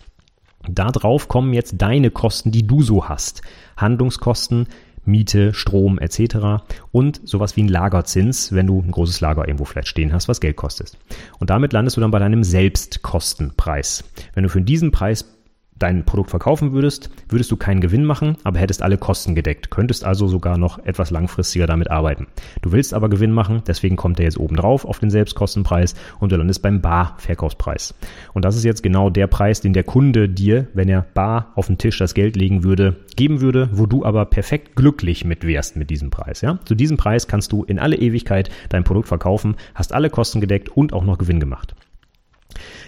[0.67, 3.43] Darauf kommen jetzt deine Kosten, die du so hast.
[3.77, 4.67] Handlungskosten,
[5.05, 6.63] Miete, Strom etc.
[6.91, 10.41] und sowas wie ein Lagerzins, wenn du ein großes Lager irgendwo vielleicht stehen hast, was
[10.41, 10.97] Geld kostet.
[11.39, 14.03] Und damit landest du dann bei deinem Selbstkostenpreis.
[14.33, 15.38] Wenn du für diesen Preis
[15.79, 20.03] dein Produkt verkaufen würdest, würdest du keinen Gewinn machen, aber hättest alle Kosten gedeckt, könntest
[20.03, 22.27] also sogar noch etwas langfristiger damit arbeiten.
[22.61, 26.31] Du willst aber Gewinn machen, deswegen kommt er jetzt oben drauf auf den Selbstkostenpreis und
[26.31, 27.95] du landest beim Bar-Verkaufspreis.
[28.33, 31.67] Und das ist jetzt genau der Preis, den der Kunde dir, wenn er bar auf
[31.67, 35.75] den Tisch das Geld legen würde, geben würde, wo du aber perfekt glücklich mit wärst
[35.75, 36.41] mit diesem Preis.
[36.41, 36.59] Ja?
[36.65, 40.69] Zu diesem Preis kannst du in alle Ewigkeit dein Produkt verkaufen, hast alle Kosten gedeckt
[40.69, 41.75] und auch noch Gewinn gemacht.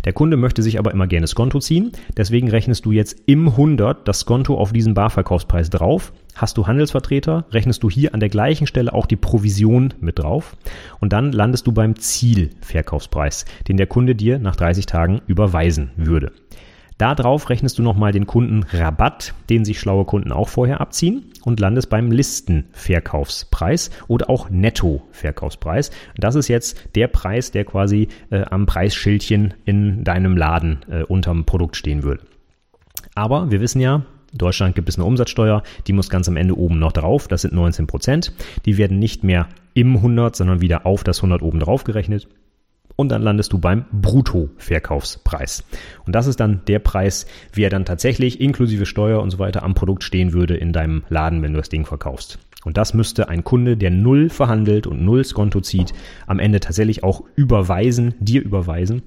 [0.05, 4.07] Der Kunde möchte sich aber immer gerne Skonto ziehen, deswegen rechnest du jetzt im 100
[4.07, 6.13] das Skonto auf diesen Barverkaufspreis drauf.
[6.35, 10.55] Hast du Handelsvertreter, rechnest du hier an der gleichen Stelle auch die Provision mit drauf
[10.99, 16.31] und dann landest du beim Zielverkaufspreis, den der Kunde dir nach 30 Tagen überweisen würde.
[17.01, 21.89] Darauf rechnest du nochmal den Kundenrabatt, den sich schlaue Kunden auch vorher abziehen und landest
[21.89, 25.89] beim Listenverkaufspreis oder auch Nettoverkaufspreis.
[26.15, 31.45] Das ist jetzt der Preis, der quasi äh, am Preisschildchen in deinem Laden äh, unterm
[31.45, 32.21] Produkt stehen würde.
[33.15, 36.55] Aber wir wissen ja, in Deutschland gibt es eine Umsatzsteuer, die muss ganz am Ende
[36.55, 38.31] oben noch drauf, das sind 19 Prozent.
[38.67, 42.27] Die werden nicht mehr im 100, sondern wieder auf das 100 oben drauf gerechnet
[43.01, 45.63] und dann landest du beim Bruttoverkaufspreis.
[46.05, 49.63] Und das ist dann der Preis, wie er dann tatsächlich inklusive Steuer und so weiter
[49.63, 52.39] am Produkt stehen würde in deinem Laden, wenn du das Ding verkaufst.
[52.63, 55.93] Und das müsste ein Kunde, der null verhandelt und null Skonto zieht,
[56.27, 59.01] am Ende tatsächlich auch überweisen, dir überweisen.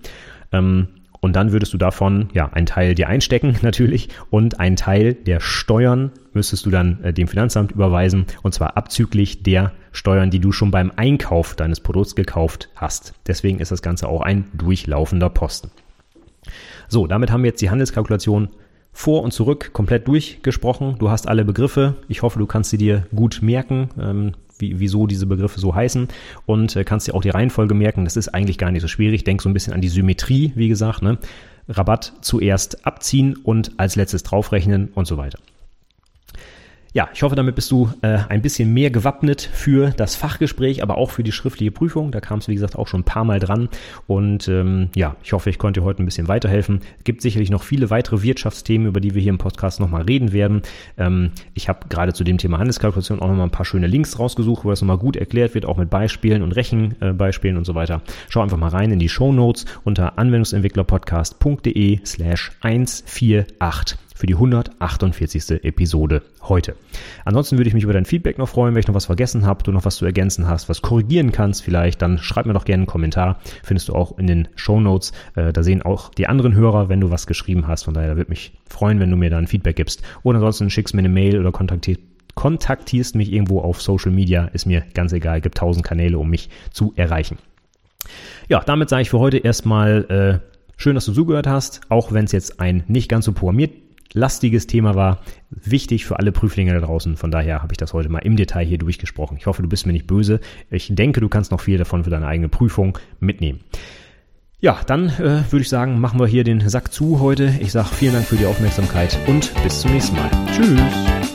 [0.53, 0.89] Ähm,
[1.25, 5.41] und dann würdest du davon ja einen Teil dir einstecken natürlich und einen Teil der
[5.41, 10.53] Steuern müsstest du dann äh, dem Finanzamt überweisen und zwar abzüglich der Steuern, die du
[10.53, 13.15] schon beim Einkauf deines Produkts gekauft hast.
[13.27, 15.71] Deswegen ist das Ganze auch ein durchlaufender Posten.
[16.89, 18.51] So, damit haben wir jetzt die Handelskalkulation
[18.93, 20.97] vor und zurück komplett durchgesprochen.
[20.99, 21.95] Du hast alle Begriffe.
[22.07, 24.35] Ich hoffe, du kannst sie dir gut merken.
[24.59, 26.09] Wie, wieso diese Begriffe so heißen
[26.47, 28.05] und äh, kannst dir auch die Reihenfolge merken.
[28.05, 29.25] Das ist eigentlich gar nicht so schwierig.
[29.25, 31.03] Denk so ein bisschen an die Symmetrie, wie gesagt.
[31.03, 31.19] Ne?
[31.69, 35.39] Rabatt zuerst abziehen und als letztes draufrechnen und so weiter.
[36.95, 40.97] Ja, ich hoffe, damit bist du äh, ein bisschen mehr gewappnet für das Fachgespräch, aber
[40.97, 42.13] auch für die schriftliche Prüfung.
[42.13, 43.69] Da kam es, wie gesagt, auch schon ein paar Mal dran.
[44.07, 46.83] Und ähm, ja, ich hoffe, ich konnte dir heute ein bisschen weiterhelfen.
[46.99, 50.33] Es gibt sicherlich noch viele weitere Wirtschaftsthemen, über die wir hier im Podcast nochmal reden
[50.33, 50.63] werden.
[50.97, 54.65] Ähm, ich habe gerade zu dem Thema Handelskalkulation auch nochmal ein paar schöne Links rausgesucht,
[54.65, 58.03] wo das nochmal gut erklärt wird, auch mit Beispielen und Rechenbeispielen und so weiter.
[58.29, 65.63] Schau einfach mal rein in die Show Notes unter anwendungsentwicklerpodcast.de slash 148 für die 148.
[65.65, 66.77] Episode heute.
[67.27, 69.63] Ansonsten würde ich mich über dein Feedback noch freuen, wenn ich noch was vergessen habe,
[69.65, 72.83] du noch was zu ergänzen hast, was korrigieren kannst vielleicht, dann schreib mir doch gerne
[72.83, 73.39] einen Kommentar.
[73.63, 75.13] Findest du auch in den Show Notes.
[75.37, 77.83] Äh, da sehen auch die anderen Hörer, wenn du was geschrieben hast.
[77.83, 80.01] Von daher würde mich freuen, wenn du mir da ein Feedback gibst.
[80.23, 82.01] Oder ansonsten schickst mir eine Mail oder kontaktierst
[82.35, 86.49] kontaktierst mich irgendwo auf Social Media, ist mir ganz egal, gibt tausend Kanäle, um mich
[86.73, 87.39] zu erreichen.
[88.49, 92.25] Ja, damit sage ich für heute erstmal äh, schön, dass du zugehört hast, auch wenn
[92.25, 93.84] es jetzt ein nicht ganz so programmiert
[94.15, 97.17] lastiges Thema war, wichtig für alle Prüflinge da draußen.
[97.17, 99.37] Von daher habe ich das heute mal im Detail hier durchgesprochen.
[99.37, 100.41] Ich hoffe, du bist mir nicht böse.
[100.71, 103.61] Ich denke, du kannst noch viel davon für deine eigene Prüfung mitnehmen.
[104.61, 107.55] Ja, dann äh, würde ich sagen, machen wir hier den Sack zu heute.
[107.61, 110.31] Ich sage vielen Dank für die Aufmerksamkeit und bis zum nächsten Mal.
[110.53, 111.34] Tschüss.